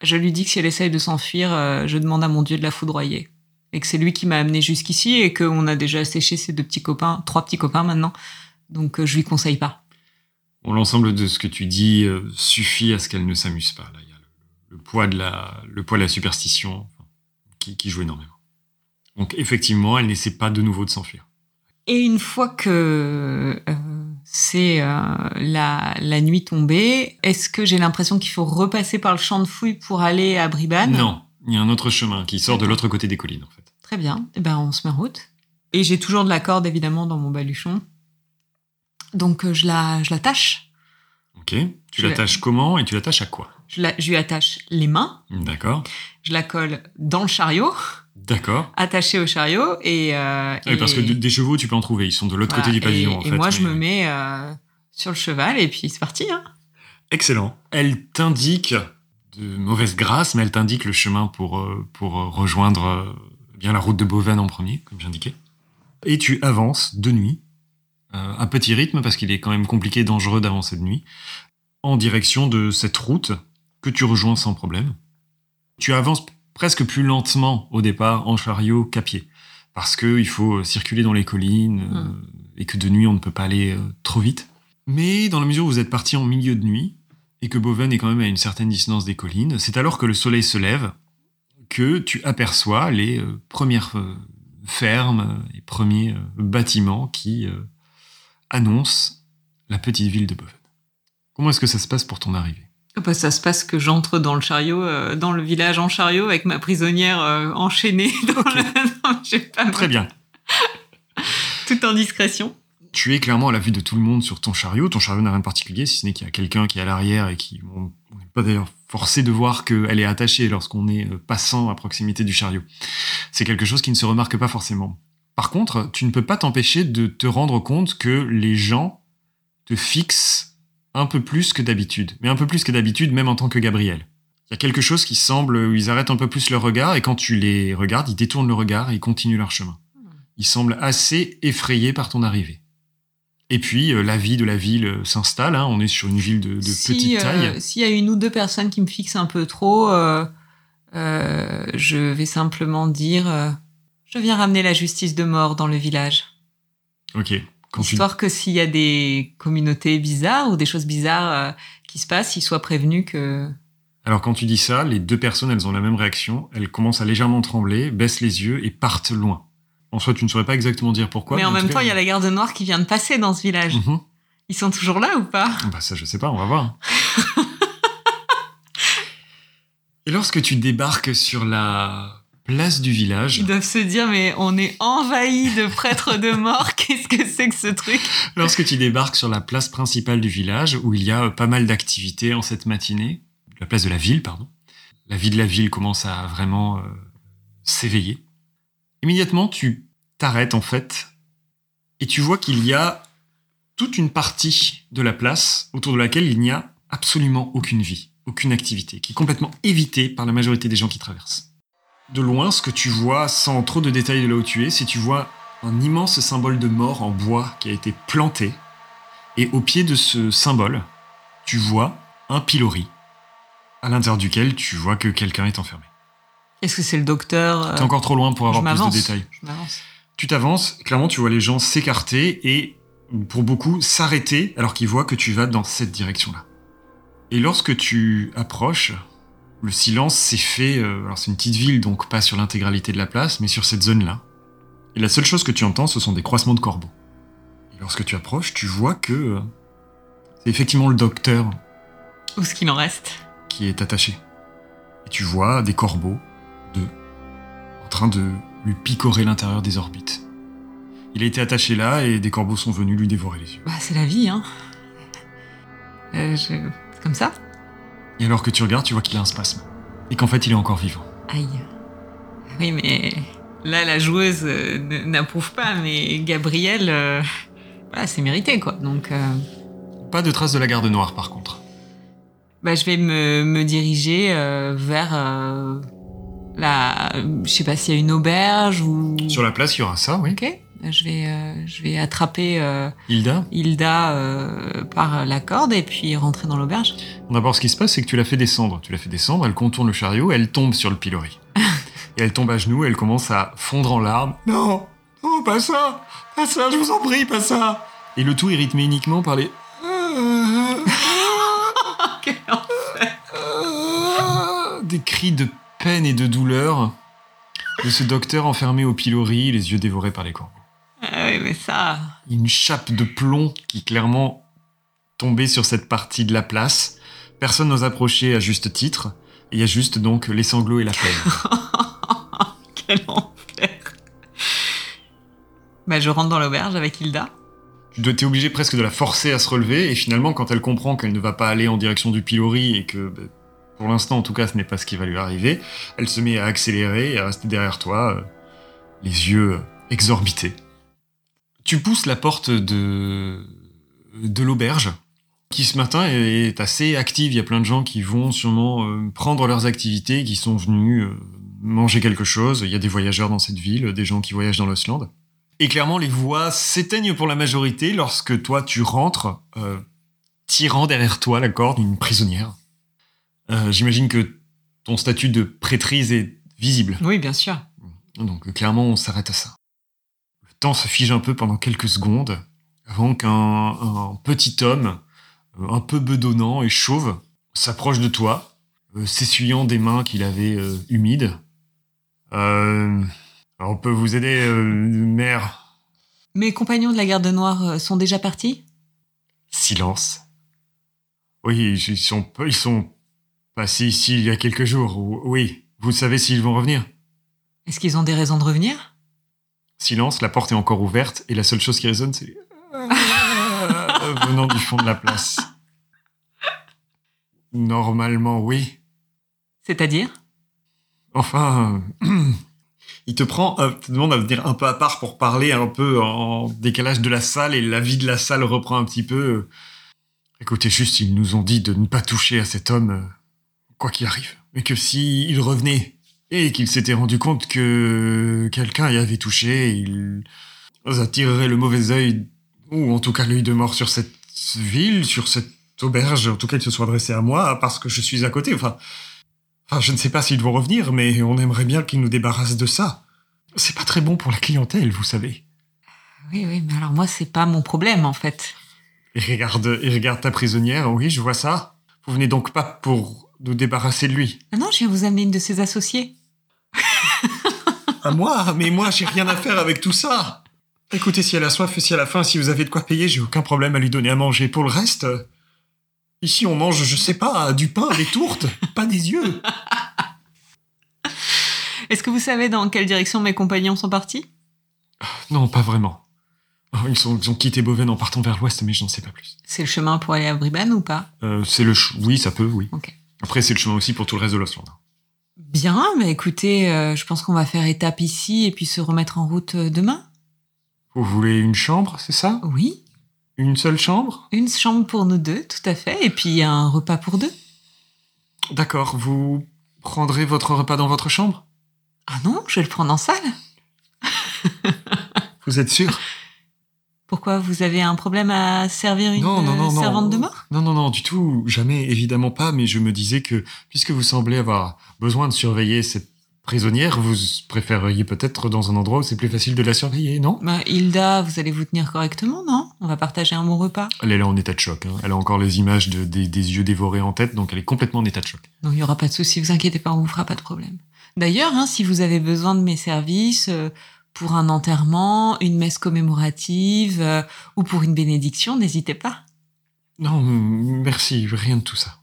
[0.06, 2.58] Je lui dis que si elle essaye de s'enfuir, euh, je demande à mon Dieu
[2.58, 3.30] de la foudroyer.
[3.74, 6.64] Et que c'est lui qui m'a amené jusqu'ici et qu'on a déjà séché ses deux
[6.64, 8.14] petits copains, trois petits copains maintenant.
[8.70, 9.84] Donc euh, je lui conseille pas.
[10.64, 13.84] Bon, l'ensemble de ce que tu dis euh, suffit à ce qu'elle ne s'amuse pas.
[13.84, 14.20] Là, il y a
[14.70, 17.08] le, le poids de la, le poids de la superstition enfin,
[17.60, 18.32] qui, qui joue énormément.
[19.18, 21.26] Donc, effectivement, elle n'essaie pas de nouveau de s'enfuir.
[21.88, 23.95] Et une fois que euh,
[24.28, 25.02] c'est euh,
[25.36, 29.46] la, la nuit tombée, est-ce que j'ai l'impression qu'il faut repasser par le champ de
[29.46, 32.66] fouilles pour aller à Bribane Non, il y a un autre chemin qui sort de
[32.66, 33.64] l'autre côté des collines, en fait.
[33.84, 34.28] Très bien.
[34.36, 35.22] Eh ben, on se met en route.
[35.74, 37.82] Et j'ai toujours de la corde, évidemment, dans mon baluchon.
[39.14, 40.72] Donc, euh, je la, je l'attache.
[41.38, 41.56] Ok.
[41.92, 43.50] Tu Je- l'attaches comment et tu l'attaches à quoi?
[43.68, 45.22] Je, la- je lui attache les mains.
[45.30, 45.84] D'accord.
[46.24, 47.74] Je la colle dans le chariot,
[48.16, 48.72] D'accord.
[48.78, 49.76] attachée au chariot.
[49.82, 52.08] Et, euh, Ah oui, parce que et- de- des chevaux, tu peux en trouver.
[52.08, 52.64] Ils sont de l'autre voilà.
[52.66, 53.36] côté du pavillon, Et, en et fait.
[53.38, 54.52] moi, je me mets euh,
[54.92, 56.26] sur le cheval et puis c'est parti.
[56.32, 56.44] Hein.
[57.12, 57.56] Excellent.
[57.72, 58.74] Elle t'indique
[59.38, 63.14] de mauvaise grâce, mais elle t'indique le chemin pour, euh, pour euh, rejoindre euh,
[63.58, 65.34] bien la route de Beauvais en premier, comme j'indiquais.
[66.06, 67.42] Et tu avances de nuit,
[68.14, 71.04] euh, à petit rythme, parce qu'il est quand même compliqué et dangereux d'avancer de nuit,
[71.84, 73.34] en direction de cette route
[73.82, 74.96] que tu rejoins sans problème.
[75.80, 76.26] Tu avances
[76.56, 79.28] presque plus lentement au départ en chariot qu'à pied,
[79.76, 82.26] parce qu'il faut euh, circuler dans les collines euh, Mm.
[82.58, 84.50] et que de nuit on ne peut pas aller euh, trop vite.
[84.88, 86.96] Mais dans la mesure où vous êtes parti en milieu de nuit
[87.42, 90.08] et que Boven est quand même à une certaine distance des collines, c'est alors que
[90.08, 90.92] le soleil se lève
[91.70, 93.94] que tu aperçois les premières
[94.64, 97.48] fermes et premiers bâtiments qui
[98.52, 99.16] annoncent
[99.70, 100.54] la petite ville de Boven.
[101.34, 102.65] Comment est-ce que ça se passe pour ton arrivée?
[103.04, 106.26] Bah, ça se passe que j'entre dans le chariot, euh, dans le village en chariot
[106.26, 108.64] avec ma prisonnière euh, enchaînée dans le...
[108.64, 109.22] Non,
[109.56, 110.08] pas Très bien.
[111.68, 112.56] Tout en discrétion.
[112.92, 114.88] Tu es clairement à la vue de tout le monde sur ton chariot.
[114.88, 116.82] Ton chariot n'a rien de particulier, si ce n'est qu'il y a quelqu'un qui est
[116.82, 120.48] à l'arrière et qui, on on n'est pas d'ailleurs forcé de voir qu'elle est attachée
[120.48, 122.62] lorsqu'on est euh, passant à proximité du chariot.
[123.32, 125.00] C'est quelque chose qui ne se remarque pas forcément.
[125.36, 129.02] Par contre, tu ne peux pas t'empêcher de te rendre compte que les gens
[129.66, 130.55] te fixent
[130.96, 132.14] un peu plus que d'habitude.
[132.22, 134.08] Mais un peu plus que d'habitude, même en tant que Gabriel.
[134.50, 137.02] Il y a quelque chose qui semble, ils arrêtent un peu plus leur regard, et
[137.02, 139.78] quand tu les regardes, ils détournent le regard et ils continuent leur chemin.
[140.38, 142.62] Ils semblent assez effrayés par ton arrivée.
[143.50, 145.56] Et puis, euh, la vie de la ville euh, s'installe.
[145.56, 145.66] hein.
[145.66, 147.62] On est sur une ville de, de Si, petite euh, taille.
[147.62, 150.26] S'il y a une ou deux personnes qui me fixent un peu trop, euh,
[150.94, 153.26] je vais simplement dire
[154.06, 156.24] Je viens ramener la justice de mort dans le village.
[157.14, 157.34] Ok.
[157.80, 161.52] Histoire que s'il y a des communautés bizarres ou des choses bizarres euh,
[161.88, 163.50] qui se passent, ils soient prévenus que.
[164.06, 166.50] Alors, quand tu dis ça, les deux personnes, elles ont la même réaction.
[166.54, 169.46] Elles commencent à légèrement trembler, baissent les yeux et partent loin.
[169.92, 171.38] En soi, tu ne saurais pas exactement dire pourquoi.
[171.38, 173.34] mais en même temps, il y a la garde noire qui vient de passer dans
[173.34, 173.76] ce village.
[173.76, 174.00] Mhm.
[174.50, 175.50] Ils sont toujours là ou pas?
[175.72, 176.78] Bah ça, je sais pas, on va voir.
[180.06, 184.58] Et lorsque tu débarques sur la place du village, Ils doivent se dire mais on
[184.58, 186.76] est envahi de prêtres de mort.
[186.76, 188.00] Qu'est-ce que c'est que ce truc?
[188.36, 191.66] Lorsque tu débarques sur la place principale du village, où il y a pas mal
[191.66, 193.22] d'activités en cette matinée,
[193.60, 194.48] la place de la ville, pardon,
[195.08, 196.82] la vie de la ville commence à vraiment euh,
[197.64, 198.24] s'éveiller.
[199.04, 199.88] Immédiatement, tu
[200.18, 201.08] t'arrêtes en fait,
[202.00, 203.04] et tu vois qu'il y a
[203.76, 208.12] toute une partie de la place autour de laquelle il n'y a absolument aucune vie,
[208.26, 211.55] aucune activité, qui est complètement évitée par la majorité des gens qui traversent.
[212.10, 214.70] De loin, ce que tu vois, sans trop de détails de là où tu es,
[214.70, 215.28] c'est tu vois
[215.64, 218.54] un immense symbole de mort en bois qui a été planté,
[219.38, 220.84] et au pied de ce symbole,
[221.46, 221.98] tu vois
[222.30, 222.88] un pilori,
[223.82, 225.86] à l'intérieur duquel tu vois que quelqu'un est enfermé.
[226.62, 229.02] Est-ce que c'est le docteur euh, T'es encore trop loin pour avoir je plus de
[229.02, 229.26] détails.
[229.32, 229.48] Je.
[230.18, 232.78] Tu t'avances, clairement tu vois les gens s'écarter et
[233.30, 236.46] pour beaucoup s'arrêter alors qu'ils voient que tu vas dans cette direction-là.
[237.32, 238.94] Et lorsque tu approches,
[239.66, 242.98] le silence s'est fait, euh, alors c'est une petite ville donc pas sur l'intégralité de
[242.98, 244.22] la place, mais sur cette zone-là.
[244.96, 246.90] Et la seule chose que tu entends ce sont des croissements de corbeaux.
[247.74, 249.40] Et lorsque tu approches, tu vois que euh,
[250.44, 251.50] c'est effectivement le docteur
[252.38, 253.14] Où ce qu'il en reste
[253.50, 254.18] qui est attaché.
[255.06, 256.18] Et tu vois des corbeaux,
[256.74, 256.88] deux,
[257.84, 258.32] en train de
[258.66, 260.22] lui picorer l'intérieur des orbites.
[261.14, 263.62] Il a été attaché là et des corbeaux sont venus lui dévorer les yeux.
[263.66, 264.44] Bah c'est la vie, hein.
[266.14, 266.38] Euh, je-
[266.94, 267.32] C'est comme ça
[268.20, 269.62] Et alors que tu regardes, tu vois qu'il a un spasme.
[270.12, 271.04] Et qu'en fait, il est encore vivant.
[271.30, 271.48] Aïe.
[272.60, 273.12] Oui, mais
[273.64, 277.22] là, la joueuse euh, n'approuve pas, mais Gabriel, euh,
[277.92, 278.74] voilà, c'est mérité, quoi.
[278.74, 279.18] Donc, euh,
[280.12, 281.60] Pas de traces de la garde noire, par contre.
[282.64, 284.28] bah, je vais me, me diriger
[284.78, 285.82] vers euh,
[286.56, 287.12] la.
[287.44, 289.18] Je sais pas s'il y a une auberge ou.
[289.28, 290.32] Sur la place, il y aura ça, oui.
[290.32, 290.60] Ok.
[290.92, 296.16] Je vais, euh, je vais attraper euh, Hilda, Hilda euh, par la corde et puis
[296.16, 296.96] rentrer dans l'auberge.
[297.30, 298.80] d'abord, ce qui se passe, c'est que tu la fais descendre.
[298.82, 301.40] Tu la fais descendre, elle contourne le chariot, elle tombe sur le pilori.
[302.18, 304.36] et elle tombe à genoux, elle commence à fondre en larmes.
[304.46, 304.86] Non,
[305.24, 306.06] non, pas ça,
[306.36, 307.88] pas ça, je vous en prie, pas ça.
[308.18, 309.52] Et le tout est rythmé uniquement par les.
[314.84, 315.48] Des cris de
[315.80, 316.92] peine et de douleur
[317.84, 320.52] de ce docteur enfermé au pilori, les yeux dévorés par les corbeaux.
[321.12, 322.00] Ah oui, mais ça.
[322.30, 324.44] une chape de plomb qui clairement
[325.18, 326.98] tombait sur cette partie de la place.
[327.40, 329.14] Personne n'ose approcher à juste titre.
[329.52, 331.50] Et il y a juste donc les sanglots et la peine.
[332.88, 333.70] Quel enfer.
[335.88, 337.30] Bah, je rentre dans l'auberge avec Hilda.
[337.94, 339.92] tu dois t'es obligé presque de la forcer à se relever.
[339.92, 342.86] Et finalement, quand elle comprend qu'elle ne va pas aller en direction du pilori et
[342.86, 343.22] que, bah,
[343.78, 345.60] pour l'instant en tout cas, ce n'est pas ce qui va lui arriver,
[345.98, 348.22] elle se met à accélérer et à rester derrière toi, euh,
[349.04, 349.60] les yeux
[349.92, 350.56] exorbités.
[351.66, 353.46] Tu pousses la porte de,
[354.24, 354.94] de l'auberge,
[355.50, 357.32] qui ce matin est assez active.
[357.32, 360.56] Il y a plein de gens qui vont sûrement euh, prendre leurs activités, qui sont
[360.56, 361.20] venus euh,
[361.62, 362.62] manger quelque chose.
[362.64, 365.10] Il y a des voyageurs dans cette ville, des gens qui voyagent dans l'Ostland.
[365.60, 369.78] Et clairement, les voix s'éteignent pour la majorité lorsque toi, tu rentres, euh,
[370.48, 372.54] tirant derrière toi la corde d'une prisonnière.
[373.50, 374.40] Euh, J'imagine que
[374.84, 376.98] ton statut de prêtrise est visible.
[377.02, 377.60] Oui, bien sûr.
[378.18, 379.56] Donc clairement, on s'arrête à ça.
[380.66, 382.40] Temps se fige un peu pendant quelques secondes
[382.88, 385.00] avant qu'un un petit homme,
[385.60, 387.22] euh, un peu bedonnant et chauve,
[387.54, 388.58] s'approche de toi,
[388.96, 391.38] euh, s'essuyant des mains qu'il avait euh, humides.
[392.34, 393.00] Euh,
[393.60, 395.84] on peut vous aider, mère
[396.34, 398.66] Mes compagnons de la garde noire sont déjà partis?
[399.52, 400.22] Silence.
[401.44, 402.90] Oui, ils sont, ils sont
[403.54, 404.98] passés ici il y a quelques jours.
[405.28, 406.84] Oui, vous savez s'ils vont revenir?
[407.68, 408.95] Est-ce qu'ils ont des raisons de revenir?
[409.78, 412.36] Silence, la porte est encore ouverte et la seule chose qui résonne, c'est
[414.28, 415.38] venant du fond de la place.
[417.54, 418.80] Normalement, oui.
[419.64, 420.10] C'est-à-dire?
[421.14, 421.82] Enfin,
[423.08, 425.68] il te prend, euh, te demande à venir un peu à part pour parler un
[425.68, 429.04] peu en décalage de la salle et la vie de la salle reprend un petit
[429.04, 429.48] peu.
[430.42, 433.10] Écoutez, juste, ils nous ont dit de ne pas toucher à cet homme,
[433.78, 434.36] quoi qu'il arrive.
[434.54, 435.95] Mais que si il revenait
[436.32, 440.24] et qu'il s'était rendu compte que quelqu'un y avait touché, il
[440.86, 442.28] attirerait le mauvais œil,
[442.72, 444.14] ou en tout cas l'œil de mort sur cette
[444.58, 445.50] ville, sur cette
[445.82, 448.30] auberge, en tout cas il se soit adressé à moi parce que je suis à
[448.30, 448.54] côté.
[448.54, 448.78] Enfin,
[449.70, 452.58] enfin je ne sais pas s'ils vont revenir, mais on aimerait bien qu'ils nous débarrassent
[452.58, 453.04] de ça.
[453.56, 455.44] C'est pas très bon pour la clientèle, vous savez.
[456.32, 458.56] Oui, oui, mais alors moi, c'est pas mon problème, en fait.
[459.14, 461.78] Il regarde, il regarde ta prisonnière, oui, je vois ça.
[462.06, 464.40] Vous venez donc pas pour nous débarrasser de lui.
[464.52, 466.16] Ah non, je viens vous amener une de ses associées.
[468.04, 470.44] À moi Mais moi, j'ai rien à faire avec tout ça.
[470.94, 472.86] Écoutez, si elle a soif et si elle a faim, si vous avez de quoi
[472.86, 474.48] payer, j'ai aucun problème à lui donner à manger.
[474.48, 475.08] Pour le reste,
[476.22, 479.42] ici on mange, je sais pas, du pain, des tourtes, pas des yeux.
[481.90, 484.26] Est-ce que vous savez dans quelle direction mes compagnons sont partis?
[485.30, 486.06] Non, pas vraiment.
[486.74, 489.02] Oh, Ils, sont, ils ont quitté Boven en partant vers l'ouest, mais je n'en sais
[489.02, 489.38] pas plus.
[489.46, 491.10] C'est le chemin pour aller à Bribane ou pas?
[491.24, 492.70] Euh, c'est le ch- oui, ça peut, oui.
[492.72, 492.96] Ok.
[493.22, 494.68] Après, c'est le chemin aussi pour tout le reste de l'Ostland.
[495.38, 499.18] Bien, mais écoutez, euh, je pense qu'on va faire étape ici et puis se remettre
[499.18, 500.04] en route euh, demain.
[500.94, 502.40] Vous voulez une chambre, c'est ça?
[502.44, 502.84] Oui,
[503.38, 504.30] Une seule chambre?
[504.32, 507.32] Une chambre pour nous deux, tout à fait, et puis un repas pour deux.
[508.52, 509.46] D'accord, vous
[509.82, 511.46] prendrez votre repas dans votre chambre?
[512.08, 513.16] Ah non, je vais le prendre en salle.
[515.46, 516.00] Vous êtes sûr?
[517.16, 519.80] Pourquoi vous avez un problème à servir une Non, non, non, euh, non.
[519.82, 520.36] servante de mort?
[520.52, 524.04] Non, non, non, du tout, jamais, évidemment pas, mais je me disais que, puisque vous
[524.04, 526.10] semblez avoir besoin de surveiller cette
[526.46, 527.16] prisonnière, vous
[527.48, 530.40] préféreriez peut-être dans un endroit où c'est plus facile de la surveiller, non?
[530.42, 532.68] Bah, Hilda, vous allez vous tenir correctement, non?
[532.82, 533.88] On va partager un bon repas.
[534.04, 534.98] Elle est là en état de choc, hein.
[535.02, 537.64] elle a encore les images de- des, des yeux dévorés en tête, donc elle est
[537.64, 538.42] complètement en état de choc.
[538.62, 540.42] Non, il n'y aura pas de souci, vous inquiétez pas, on vous fera pas de
[540.42, 540.78] problème.
[541.18, 543.70] D'ailleurs, hein, si vous avez besoin de mes services euh,
[544.16, 547.22] pour un enterrement, une messe commémorative euh,
[547.56, 549.20] ou pour une bénédiction, n'hésitez pas.
[550.00, 552.00] Non, merci, rien de tout ça.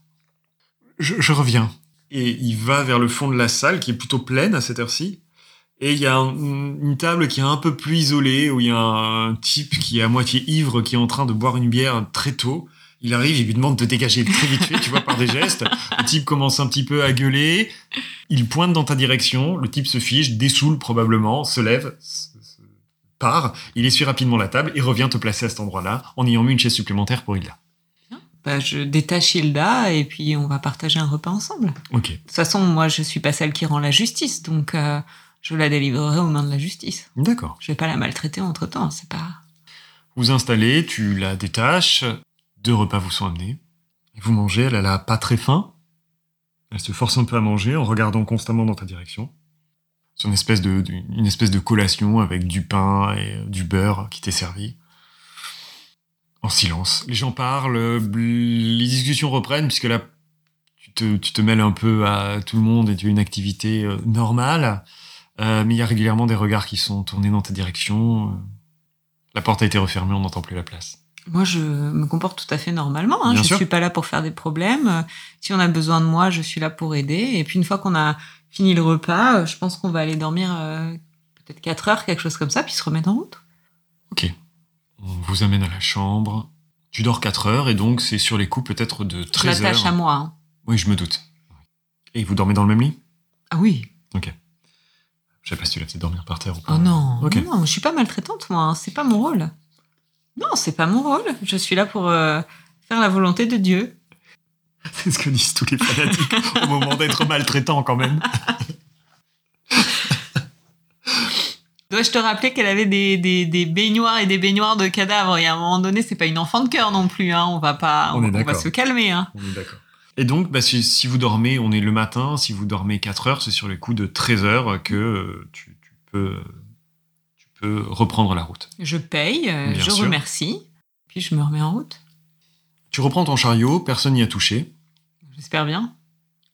[0.99, 1.69] Je, je reviens.
[2.11, 4.79] Et il va vers le fond de la salle, qui est plutôt pleine à cette
[4.79, 5.19] heure-ci.
[5.81, 8.67] Et il y a un- une table qui est un peu plus isolée, où il
[8.67, 11.57] y a un type qui est à moitié ivre, qui est en train de boire
[11.57, 12.67] une bière très tôt.
[13.03, 15.65] Il arrive, il lui demande de dégager très vite fait, tu vois, par des gestes.
[15.99, 17.69] Le type commence un petit peu à gueuler.
[18.29, 19.57] Il pointe dans ta direction.
[19.57, 22.61] Le type se fiche, dessoule probablement, se lève, se- se-
[23.19, 23.53] part.
[23.75, 26.53] Il essuie rapidement la table et revient te placer à cet endroit-là, en ayant mis
[26.53, 27.57] une chaise supplémentaire pour Hilda.
[28.45, 31.67] Bah, je détache Hilda et puis on va partager un repas ensemble.
[31.91, 32.07] De Ok.
[32.25, 34.99] toute façon, moi, je suis pas celle qui rend la justice, donc euh,
[35.41, 37.09] je la délivrerai aux mains de la justice.
[37.15, 37.55] D'accord.
[37.61, 39.29] Je vais pas la maltraiter entre temps, c'est pas.
[40.17, 42.03] Vous installez, tu la détaches,
[42.63, 43.59] deux repas vous sont amenés.
[44.21, 45.73] Vous mangez, elle, elle a pas très faim.
[46.71, 49.29] Elle se force un peu à manger en regardant constamment dans ta direction.
[50.15, 54.07] C'est une espèce de, une espèce de collation avec du pain et euh, du beurre
[54.09, 54.77] qui t'est servi.
[56.41, 57.05] En silence.
[57.07, 60.01] Les gens parlent, euh, les discussions reprennent, puisque là,
[60.75, 63.19] tu te, tu te mêles un peu à tout le monde et tu as une
[63.19, 64.83] activité euh, normale.
[65.39, 68.39] Mais il y a régulièrement des regards qui sont tournés dans ta direction.
[69.33, 71.02] la porte a été refermée, on n'entend plus la place.
[71.27, 73.25] Moi, je me comporte tout à fait normalement.
[73.25, 73.35] Hein.
[73.35, 73.55] Je sûr.
[73.57, 75.05] suis pas là pour faire des problèmes.
[75.39, 77.31] Si on a besoin de moi, je suis là pour aider.
[77.35, 78.17] Et puis une fois qu'on a
[78.49, 80.93] fini le repas, euh, je pense qu'on va aller dormir euh,
[81.35, 83.37] peut-être 4 heures, quelque chose comme ça, puis se remettre en route.
[84.11, 84.31] Ok.
[85.01, 86.49] On vous amène à la chambre.
[86.91, 89.81] Tu dors 4 heures et donc c'est sur les coups peut-être de Je 13 l'attache
[89.81, 89.87] heures.
[89.87, 90.13] à moi.
[90.13, 90.33] hein.
[90.67, 91.21] Oui, je me doute.
[92.13, 92.99] Et vous dormez dans le même lit?
[93.49, 93.85] Ah oui.
[95.41, 96.75] Je sais pas si tu l'as fait dormir par terre ou pas.
[96.75, 97.19] Oh non.
[97.21, 97.35] Ok.
[97.35, 98.61] non, non, je suis pas maltraitante, moi.
[98.61, 98.75] hein.
[98.75, 99.49] C'est pas mon rôle.
[100.39, 101.23] Non, c'est pas mon rôle.
[101.43, 102.41] Je suis là pour euh,
[102.87, 103.95] faire la volonté de Dieu.
[104.91, 108.19] C'est ce que disent tous les fanatiques au moment d'être maltraitant quand même.
[111.89, 115.37] Dois-je te rappeler qu'elle avait des, des, des baignoires et des baignoires de cadavres?
[115.37, 117.31] Et à un moment donné, c'est pas une enfant de cœur non plus.
[117.31, 117.45] Hein.
[117.45, 118.13] On va pas.
[118.15, 119.11] On va se calmer.
[119.11, 119.27] Hein.
[119.35, 119.79] On est d'accord.
[120.17, 123.27] Et donc, bah, si, si vous dormez, on est le matin, si vous dormez 4
[123.27, 126.49] heures, c'est sur les coups de 13 heures que euh, tu, tu peux, tu
[127.63, 128.69] peux reprendre la route.
[128.77, 130.03] Je paye, euh, Bien je sûr.
[130.03, 130.59] remercie,
[131.07, 132.01] puis je me remets en route.
[132.91, 134.73] Tu reprends ton chariot, personne n'y a touché.
[135.35, 135.95] J'espère bien.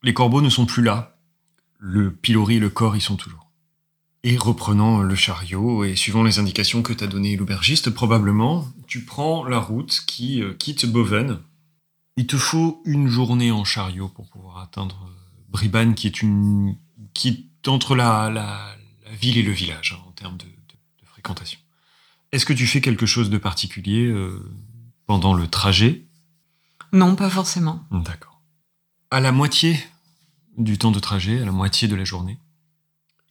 [0.04, 1.18] Les corbeaux ne sont plus là.
[1.80, 3.50] Le pilori et le corps y sont toujours.
[4.24, 9.44] Et reprenant le chariot et suivant les indications que t'a donné l'aubergiste, probablement, tu prends
[9.46, 11.40] la route qui euh, quitte Boven.
[12.18, 16.76] Il te faut une journée en chariot pour pouvoir atteindre euh, Bribane, qui est une
[17.16, 17.30] qui
[17.64, 20.46] est entre la, la, la ville et le village hein, en termes de
[21.20, 21.60] fréquentation.
[22.32, 24.40] Est-ce que tu fais quelque chose de particulier euh,
[25.06, 26.06] pendant le trajet?
[26.94, 27.84] Non, pas forcément.
[27.92, 28.42] D'accord.
[29.12, 29.78] À la moitié
[30.58, 32.40] du temps de trajet, à la moitié de la journée,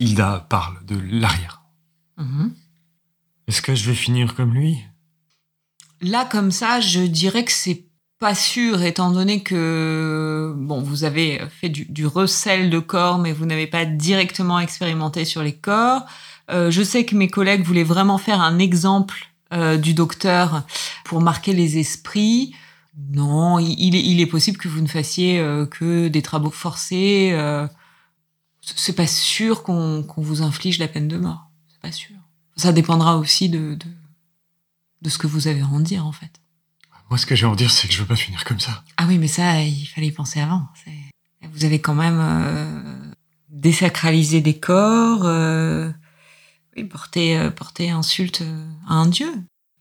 [0.01, 1.63] Hilda parle de l'arrière.
[2.19, 2.53] Mhm.
[3.47, 4.79] Est-ce que je vais finir comme lui?
[6.03, 7.87] Là, comme ça, je dirais que c'est
[8.19, 13.47] pas sûr, étant donné que bon, vous avez fait du, recel de corps, mais vous
[13.47, 16.05] n'avez pas directement expérimenté sur les corps.
[16.51, 20.67] Euh, je sais que mes collègues voulaient vraiment faire un exemple euh, du docteur
[21.05, 22.55] pour marquer les esprits.
[23.13, 27.31] Non, il, est, possible que vous ne fassiez euh, que des travaux forcés.
[27.33, 27.69] euh,
[28.61, 31.49] c'est pas sûr qu'on qu'on vous inflige la peine de mort.
[31.69, 32.17] C'est pas sûr.
[32.57, 33.87] Ça dépendra aussi de, de,
[35.03, 36.38] de ce que vous avez à en dire, en fait.
[37.11, 38.85] Moi, ce que j'ai à en dire, c'est que je veux pas finir comme ça.
[38.97, 40.69] Ah oui, mais ça, il fallait y penser avant.
[41.53, 43.13] Vous avez quand même euh,
[43.49, 45.91] désacralisé des corps, euh,
[46.77, 49.33] oui, porté, euh, porté insulte euh, à un dieu.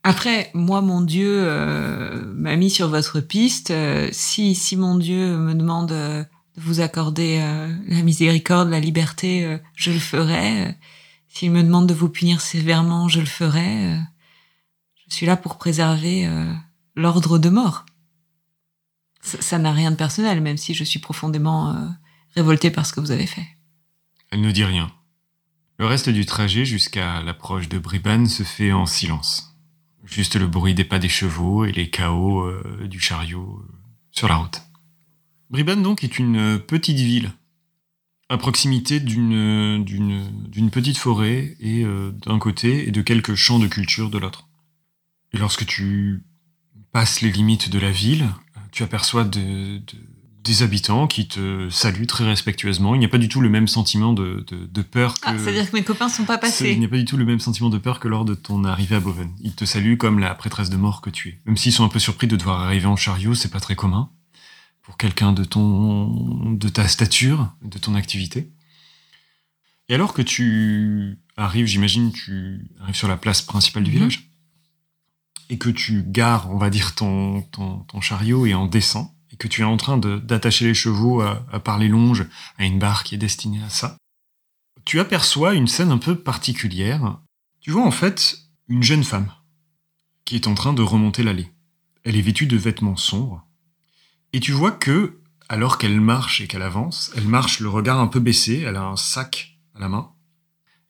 [0.03, 3.73] Après, moi, mon dieu euh, m'a mis sur votre piste.
[4.13, 6.25] Si, si mon dieu me demande de
[6.55, 7.39] vous accorder
[7.87, 10.75] la miséricorde, la liberté, je le ferai.
[11.27, 13.97] S'il me demande de vous punir sévèrement, je le ferai.
[15.09, 16.25] Je suis là pour préserver
[16.97, 17.85] l'ordre de mort.
[19.21, 21.87] Ça n'a rien de personnel, même si je suis profondément euh,
[22.35, 23.47] révoltée par ce que vous avez fait.
[24.31, 24.91] Elle ne dit rien.
[25.79, 29.55] Le reste du trajet jusqu'à l'approche de Bribane se fait en silence.
[30.03, 33.73] Juste le bruit des pas des chevaux et les cahots euh, du chariot euh,
[34.11, 34.61] sur la route.
[35.49, 37.31] Bribane donc est une petite ville,
[38.29, 44.09] à proximité d'une petite forêt et euh, d'un côté et de quelques champs de culture
[44.09, 44.49] de l'autre.
[45.33, 46.23] Et lorsque tu
[46.91, 48.27] passes les limites de la ville,
[48.71, 49.83] tu aperçois de- de-
[50.43, 52.95] des habitants qui te saluent très respectueusement.
[52.95, 55.27] Il n'y a pas du tout le même sentiment de, de, peur que...
[55.27, 56.71] Ah, c'est-à-dire que mes copains sont pas passés.
[56.71, 58.63] Il n'y a pas du tout le même sentiment de peur que lors de ton
[58.63, 59.29] arrivée à Boven.
[59.41, 61.39] Ils te saluent comme la prêtresse de mort que tu es.
[61.45, 64.09] Même s'ils sont un peu surpris de devoir arriver en chariot, c'est pas très commun
[64.83, 68.49] pour quelqu'un de ton, de ta stature, de ton activité.
[69.89, 73.97] Et alors que tu arrives, j'imagine, tu arrives sur la place principale du Mhm.
[73.97, 74.29] village
[75.49, 77.43] et que tu gares, on va dire, ton,
[78.01, 81.59] chariot et en descends et que tu es en train d'attacher les chevaux à, à
[81.59, 82.25] par les longes
[82.57, 83.97] à une barre qui est destinée à ça
[84.87, 87.19] tu aperçois une scène un peu particulière.
[87.59, 88.37] Tu vois en fait
[88.69, 89.33] une jeune femme
[90.23, 91.51] qui est en train de remonter l'allée.
[92.05, 93.45] Elle est vêtue de vêtements sombres.
[94.31, 95.19] Et tu vois que,
[95.49, 98.85] alors qu'elle marche et qu'elle avance, elle marche le regard un peu baissé, elle a
[98.85, 100.13] un sac à la main.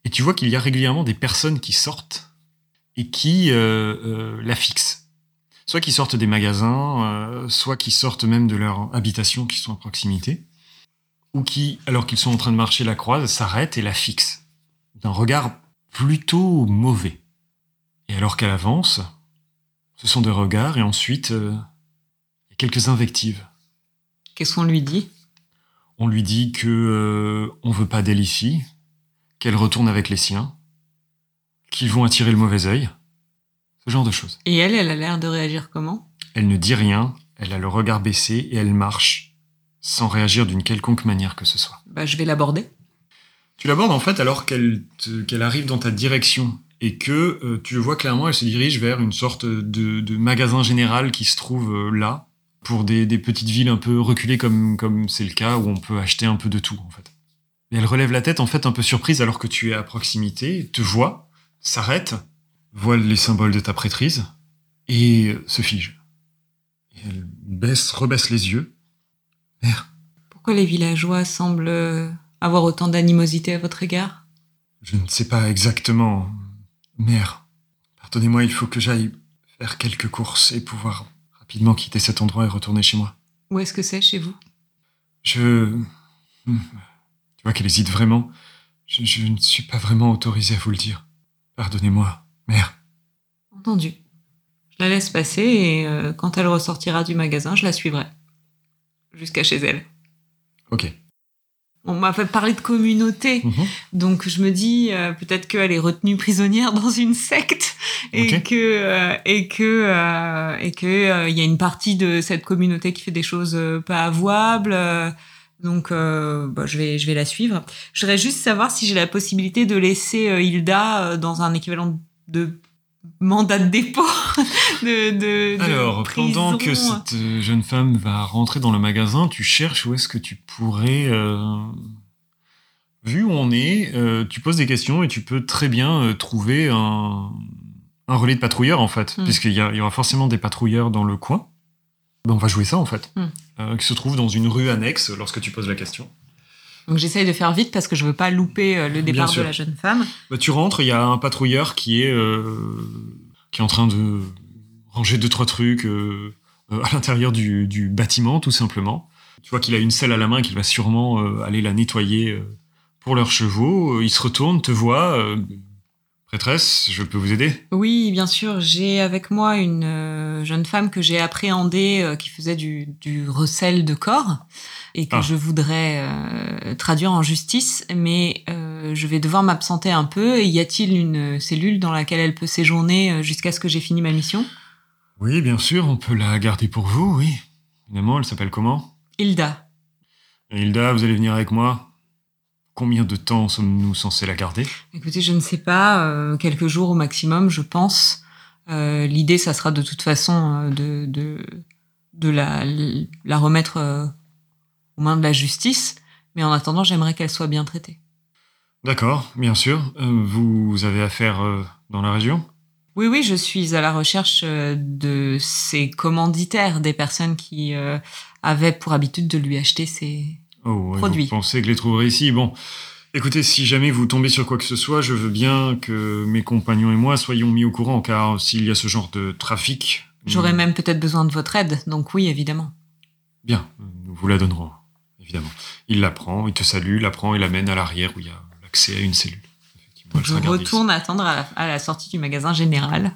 [0.05, 2.26] Et tu vois qu'il y a régulièrement des personnes qui sortent
[2.97, 5.07] et qui euh, euh, la fixent.
[5.65, 9.73] Soit qui sortent des magasins, euh, soit qui sortent même de leur habitation qui sont
[9.73, 10.45] à proximité
[11.33, 14.45] ou qui, alors qu'ils sont en train de marcher la croise, s'arrêtent et la fixent,
[14.95, 15.59] d'un regard
[15.91, 17.21] plutôt mauvais.
[18.07, 19.01] Et alors qu'elle avance,
[19.97, 21.55] ce sont des regards, et ensuite, euh,
[22.57, 23.45] quelques invectives.
[24.35, 25.09] Qu'est-ce qu'on lui dit?
[25.99, 28.61] On lui dit que euh, on veut pas d'elle ici,
[29.39, 30.56] qu'elle retourne avec les siens,
[31.71, 32.89] qu'ils vont attirer le mauvais œil,
[33.85, 34.39] ce genre de choses.
[34.45, 36.11] Et elle, elle a l'air de réagir comment?
[36.33, 39.35] Elle ne dit rien, elle a le regard baissé et elle marche,
[39.81, 41.81] sans réagir d'une quelconque manière que ce soit.
[41.87, 42.69] Bah, je vais l'aborder.
[43.57, 44.83] Tu l'abordes en fait alors qu'elle
[45.41, 48.99] arrive dans ta direction et que euh, tu le vois clairement, elle se dirige vers
[49.01, 52.27] une sorte de, de magasin général qui se trouve euh, là
[52.63, 55.77] pour des, des petites villes un peu reculées comme comme c'est le cas où on
[55.77, 57.11] peut acheter un peu de tout en fait.
[57.71, 59.83] Et elle relève la tête en fait un peu surprise alors que tu es à
[59.83, 61.26] proximité, te voit,
[61.59, 62.15] s'arrête,
[62.73, 64.25] voit les symboles de ta prêtrise
[64.87, 66.01] et se fige.
[66.95, 68.75] Et elle baisse, rebaisse les yeux.
[69.63, 69.91] Mère,
[70.29, 74.25] Pourquoi les villageois semblent avoir autant d'animosité à votre égard?
[74.81, 76.31] Je ne sais pas exactement.
[76.97, 77.45] Mère,
[77.99, 79.11] pardonnez-moi, il faut que j'aille
[79.59, 83.15] faire quelques courses et pouvoir rapidement quitter cet endroit et retourner chez moi.
[83.49, 84.35] Où est-ce que c'est chez vous?
[85.23, 85.75] Je...
[86.45, 86.59] Hmm.
[87.37, 88.29] Tu vois qu'elle hésite vraiment.
[88.85, 91.06] Je, je ne suis pas vraiment autorisé à vous le dire.
[91.57, 92.77] Pardonnez-moi, mère.
[93.51, 93.93] Entendu.
[94.69, 98.05] Je la laisse passer et euh, quand elle ressortira du magasin, je la suivrai.
[99.13, 99.83] Jusqu'à chez elle.
[100.71, 100.89] Ok.
[101.83, 103.65] On m'a fait parler de communauté, Mhm.
[103.93, 107.75] donc je me dis euh, peut-être qu'elle est retenue prisonnière dans une secte
[108.13, 112.19] et que euh, et que euh, et que euh, il y a une partie de
[112.21, 114.73] cette communauté qui fait des choses euh, pas avouables.
[115.61, 117.63] Donc euh, bah, je vais je vais la suivre.
[117.93, 121.53] Je voudrais juste savoir si j'ai la possibilité de laisser euh, Hilda euh, dans un
[121.53, 122.59] équivalent de
[123.19, 124.01] mandat de dépôt
[124.83, 129.43] de, de, de Alors, pendant que cette jeune femme va rentrer dans le magasin, tu
[129.43, 131.09] cherches où est-ce que tu pourrais...
[133.03, 133.93] Vu où on est,
[134.27, 137.31] tu poses des questions et tu peux très bien trouver un,
[138.09, 139.23] un relais de patrouilleurs, en fait, Hmm.
[139.23, 141.47] puisqu'il y aura forcément des patrouilleurs dans le coin.
[142.27, 143.09] Ben, on va jouer ça en fait.
[143.15, 143.27] Hmm.
[143.59, 146.09] Euh, qui se trouve dans une rue annexe lorsque tu poses la question.
[146.87, 149.41] Donc j'essaye de faire vite parce que je veux pas louper euh, le départ de
[149.41, 150.05] la jeune femme.
[150.29, 152.43] Bah, tu rentres, il y a un patrouilleur qui est, euh,
[153.51, 154.21] qui est en train de
[154.89, 156.33] ranger deux, trois trucs euh,
[156.69, 159.09] à l'intérieur du, du bâtiment, tout simplement.
[159.41, 161.73] Tu vois qu'il a une selle à la main qu'il va sûrement euh, aller la
[161.73, 162.41] nettoyer
[162.99, 164.01] pour leurs chevaux.
[164.01, 165.35] Il se retourne, te voit.
[166.27, 167.53] Prêtresse, je peux vous aider?
[167.71, 172.27] Oui, bien sûr, j'ai avec moi une euh, jeune femme que j'ai appréhendée euh, qui
[172.27, 174.45] faisait du, du recel de corps
[174.93, 175.21] et que Ah.
[175.21, 180.37] je voudrais euh, traduire en justice, mais euh, je vais devoir m'absenter un peu.
[180.39, 184.01] Et y a-t-il une cellule dans laquelle elle peut séjourner jusqu'à ce que j'ai fini
[184.01, 184.45] ma mission?
[185.21, 187.29] Oui, bien sûr, on peut la garder pour vous, oui.
[187.87, 188.97] Évidemment, elle s'appelle comment?
[189.17, 189.69] Hilda.
[190.51, 191.89] Hilda, vous allez venir avec moi?
[192.77, 194.67] Combien de temps sommes-nous censés la garder?
[194.93, 198.21] Écoutez, je ne sais pas, euh, quelques jours au maximum, je pense.
[198.69, 201.43] Euh, L'idée, ça sera de toute façon euh, de, de,
[202.13, 202.63] de la,
[203.25, 204.05] la remettre euh,
[204.95, 205.95] aux mains de la justice.
[206.35, 207.99] Mais en attendant, j'aimerais qu'elle soit bien traitée.
[208.83, 209.91] D'accord, bien sûr.
[209.99, 211.39] Vous avez affaire
[211.89, 212.45] dans la région?
[212.95, 217.73] Oui, oui, je suis à la recherche de ces commanditaires, des personnes qui
[218.43, 220.39] avaient pour habitude de lui acheter ses...
[220.67, 221.23] Oh, ouais, Produit.
[221.23, 222.53] Vous pensez que les trouverai ici Bon,
[223.13, 226.43] écoutez, si jamais vous tombez sur quoi que ce soit, je veux bien que mes
[226.43, 230.03] compagnons et moi soyons mis au courant, car s'il y a ce genre de trafic...
[230.25, 232.73] J'aurais même peut-être besoin de votre aide, donc oui, évidemment.
[233.45, 233.65] Bien,
[234.05, 234.71] nous vous la donnerons,
[235.21, 235.49] évidemment.
[235.87, 238.29] Il la prend, il te salue, la prend et l'amène à l'arrière où il y
[238.29, 239.41] a l'accès à une cellule.
[240.21, 243.15] Je retourne attendre à la, à la sortie du magasin général.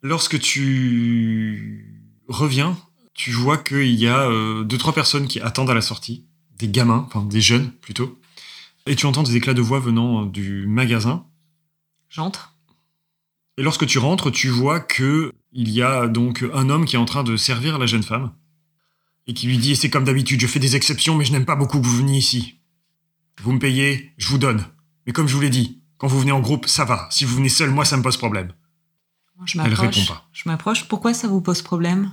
[0.00, 2.76] Lorsque tu reviens,
[3.14, 6.24] tu vois qu'il y a euh, deux, trois personnes qui attendent à la sortie,
[6.58, 8.18] des gamins, enfin des jeunes plutôt,
[8.86, 11.26] et tu entends des éclats de voix venant euh, du magasin.
[12.08, 12.54] J'entre.
[13.58, 16.98] Et lorsque tu rentres, tu vois que il y a donc un homme qui est
[16.98, 18.32] en train de servir la jeune femme
[19.26, 21.56] et qui lui dit c'est comme d'habitude, je fais des exceptions, mais je n'aime pas
[21.56, 22.60] beaucoup que vous veniez ici.
[23.42, 24.64] Vous me payez, je vous donne.
[25.06, 27.08] Mais comme je vous l'ai dit, quand vous venez en groupe, ça va.
[27.10, 28.52] Si vous venez seul, moi, ça me pose problème.
[29.44, 30.28] Je Elle répond pas.
[30.32, 30.86] Je m'approche.
[30.88, 32.12] Pourquoi ça vous pose problème?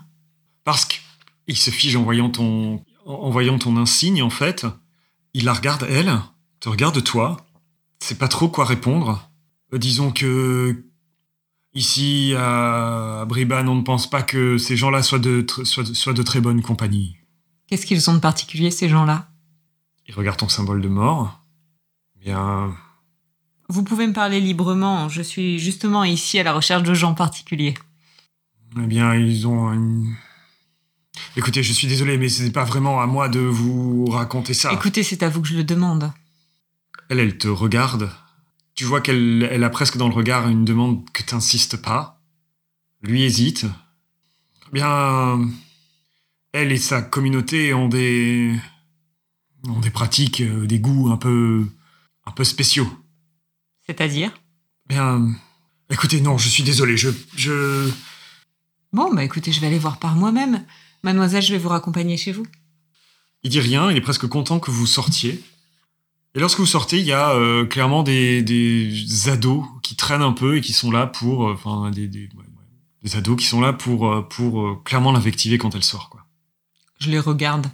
[0.64, 2.84] Parce qu'il se fige en voyant ton,
[3.14, 4.66] en voyant ton insigne, en fait.
[5.34, 6.12] Il la regarde, elle,
[6.60, 7.38] te regarde toi.
[8.00, 9.30] C'est pas trop quoi répondre.
[9.74, 10.86] Euh, disons que
[11.74, 16.14] ici, à Bribane, on ne pense pas que ces gens-là soient de, soient, de- soient
[16.14, 17.18] de très bonne compagnie.
[17.68, 19.30] Qu'est-ce qu'ils ont de particulier, ces gens-là?
[20.08, 21.40] Il regarde ton symbole de mort.
[22.20, 22.76] Bien,
[23.70, 25.08] Vous pouvez me parler librement.
[25.08, 27.76] Je suis justement ici à la recherche de gens particuliers.
[28.78, 30.16] eh bien, ils ont une...
[31.36, 34.74] Écoutez, je suis désolé, mais ce n'est pas vraiment à moi de vous raconter ça.
[34.74, 36.12] Écoutez, c'est à vous que je le demande.
[37.10, 38.12] Elle, elle te regarde.
[38.76, 42.22] Tu vois qu'elle elle a presque dans le regard une demande que t'insistes pas.
[43.02, 43.66] Lui hésite.
[44.68, 45.40] Eh Bien,
[46.54, 48.56] elle et sa communauté ont des
[49.68, 51.68] ont des pratiques, euh, des goûts un peu
[52.26, 52.90] un peu spéciaux.
[53.86, 54.32] C'est-à-dire?
[54.88, 55.28] Bien,
[55.90, 57.90] écoutez, non, je suis désolé, je je
[58.92, 60.66] Bon, bah écoutez, je vais aller voir par moi-même.
[61.04, 62.46] Mademoiselle, je vais vous raccompagner chez vous.
[63.44, 65.42] Il dit rien, il est presque content que vous sortiez.
[66.36, 70.34] Et lorsque vous sortez, il y a euh, clairement des, des ados qui traînent un
[70.34, 72.66] peu et qui sont là pour, euh, enfin, des, des, ouais, ouais,
[73.02, 76.26] des ados qui sont là pour, euh, pour clairement l'invectiver quand elle sort, quoi.
[77.00, 77.68] Je les regarde.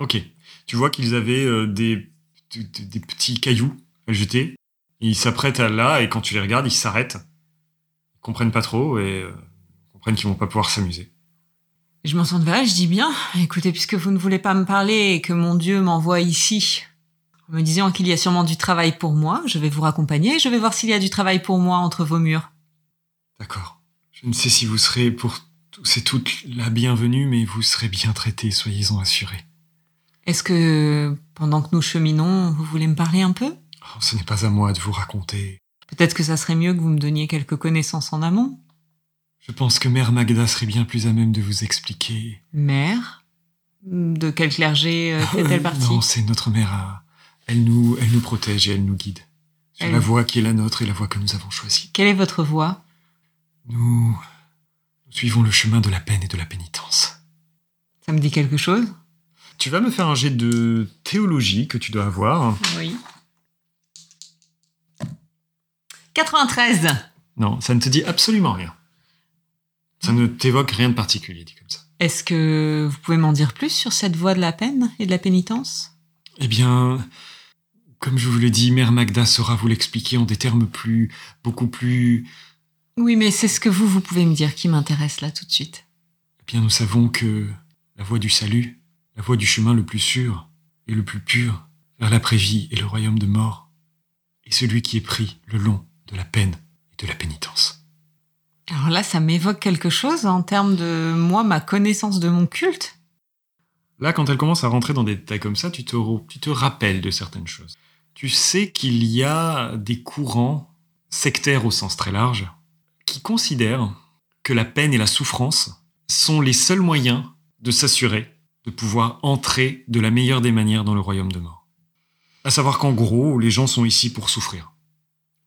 [0.00, 0.20] Ok.
[0.66, 2.10] Tu vois qu'ils avaient des,
[2.52, 3.74] des, petits cailloux
[4.06, 4.56] à jeter.
[5.00, 7.18] Et ils s'apprêtent à là, et quand tu les regardes, ils s'arrêtent.
[8.16, 9.24] Ils comprennent pas trop et
[9.92, 11.12] comprennent qu'ils vont pas pouvoir s'amuser.
[12.04, 13.10] Je m'en sens de là, je dis bien.
[13.38, 16.82] Écoutez, puisque vous ne voulez pas me parler et que mon Dieu m'envoie ici,
[17.48, 20.38] en me disant qu'il y a sûrement du travail pour moi, je vais vous raccompagner.
[20.38, 22.50] Je vais voir s'il y a du travail pour moi entre vos murs.
[23.40, 23.80] D'accord.
[24.12, 25.38] Je ne sais si vous serez pour
[25.70, 29.44] tous et toutes la bienvenue, mais vous serez bien traités, soyez-en assurés.
[30.26, 33.54] Est-ce que, pendant que nous cheminons, vous voulez me parler un peu?
[33.82, 35.58] Oh, ce n'est pas à moi de vous raconter.
[35.88, 38.60] Peut-être que ça serait mieux que vous me donniez quelques connaissances en amont.
[39.48, 42.40] Je pense que Mère Magda serait bien plus à même de vous expliquer.
[42.52, 43.24] Mère?
[43.82, 45.80] De quel clergé euh, Euh, fait-elle partie?
[45.88, 46.72] non, c'est notre mère.
[46.72, 47.02] à-
[47.46, 49.20] Elle nous, elle nous protège et elle nous guide.
[49.72, 51.88] Sur Elle- la voie qui est la nôtre et la voie que nous avons choisie.
[51.94, 52.84] Quelle est votre voix
[53.70, 54.10] Nous,
[55.06, 57.14] nous suivons le chemin de la peine et de la pénitence.
[58.04, 58.86] Ça me dit quelque chose?
[59.56, 62.56] Tu vas me faire un jet de théologie que tu dois avoir.
[62.76, 62.94] Oui.
[66.12, 66.86] 93
[67.38, 68.74] Non, ça ne te dit absolument rien.
[70.00, 71.80] Ça ne t'évoque rien de particulier, dit comme ça.
[72.00, 75.10] Est-ce que vous pouvez m'en dire plus sur cette voie de la peine et de
[75.10, 75.92] la pénitence?
[76.38, 77.04] Eh bien,
[77.98, 81.66] comme je vous l'ai dit, Mère Magda saura vous l'expliquer en des termes plus, beaucoup
[81.66, 82.28] plus.
[82.96, 85.50] Oui, mais c'est ce que vous, vous pouvez me dire qui m'intéresse là tout de
[85.50, 85.84] suite.
[86.46, 87.48] bien nous savons que
[87.96, 88.80] la voie du salut,
[89.16, 90.48] la voie du chemin le plus sûr
[90.86, 91.66] et le plus pur
[91.98, 93.70] vers l'après-vie et le royaume de mort,
[94.44, 96.54] est celui qui est pris le long de la peine
[96.92, 97.77] et de la pénitence.
[98.70, 102.98] Alors là, ça m'évoque quelque chose en termes de moi, ma connaissance de mon culte.
[103.98, 105.96] Là, quand elle commence à rentrer dans des détails comme ça, tu te,
[106.28, 107.74] tu te rappelles de certaines choses.
[108.14, 110.74] Tu sais qu'il y a des courants
[111.10, 112.46] sectaires au sens très large
[113.06, 113.90] qui considèrent
[114.42, 117.24] que la peine et la souffrance sont les seuls moyens
[117.60, 118.38] de s'assurer
[118.68, 121.66] de pouvoir entrer de la meilleure des manières dans le royaume de mort.
[122.44, 124.72] À savoir qu'en gros, les gens sont ici pour souffrir.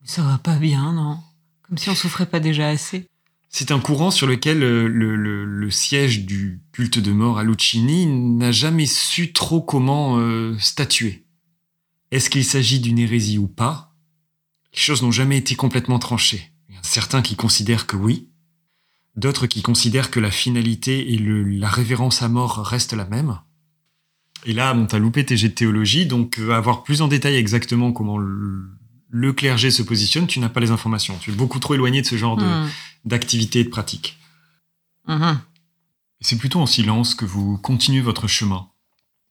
[0.03, 1.19] Ça va pas bien, non?
[1.61, 3.07] Comme si on souffrait pas déjà assez.
[3.53, 8.51] C'est un courant sur lequel euh, le, siège du culte de mort à Lucini n'a
[8.51, 11.25] jamais su trop comment euh, statuer.
[12.11, 13.93] Est-ce qu'il s'agit d'une hérésie ou pas?
[14.73, 16.51] Les choses n'ont jamais été complètement tranchées.
[16.69, 18.29] Il y a certains qui considèrent que oui,
[19.17, 23.39] d'autres qui considèrent que la finalité et la révérence à mort restent la même.
[24.45, 27.91] Et là, bon, t'as loupé tes de théologie, donc euh, avoir plus en détail exactement
[27.91, 31.17] comment le clergé se positionne, tu n'as pas les informations.
[31.19, 32.69] Tu es beaucoup trop éloigné de ce genre hmm.
[33.05, 34.17] D'activité et de pratique.
[35.07, 35.35] Hmm.
[36.19, 38.67] C'est plutôt en silence que vous continuez votre chemin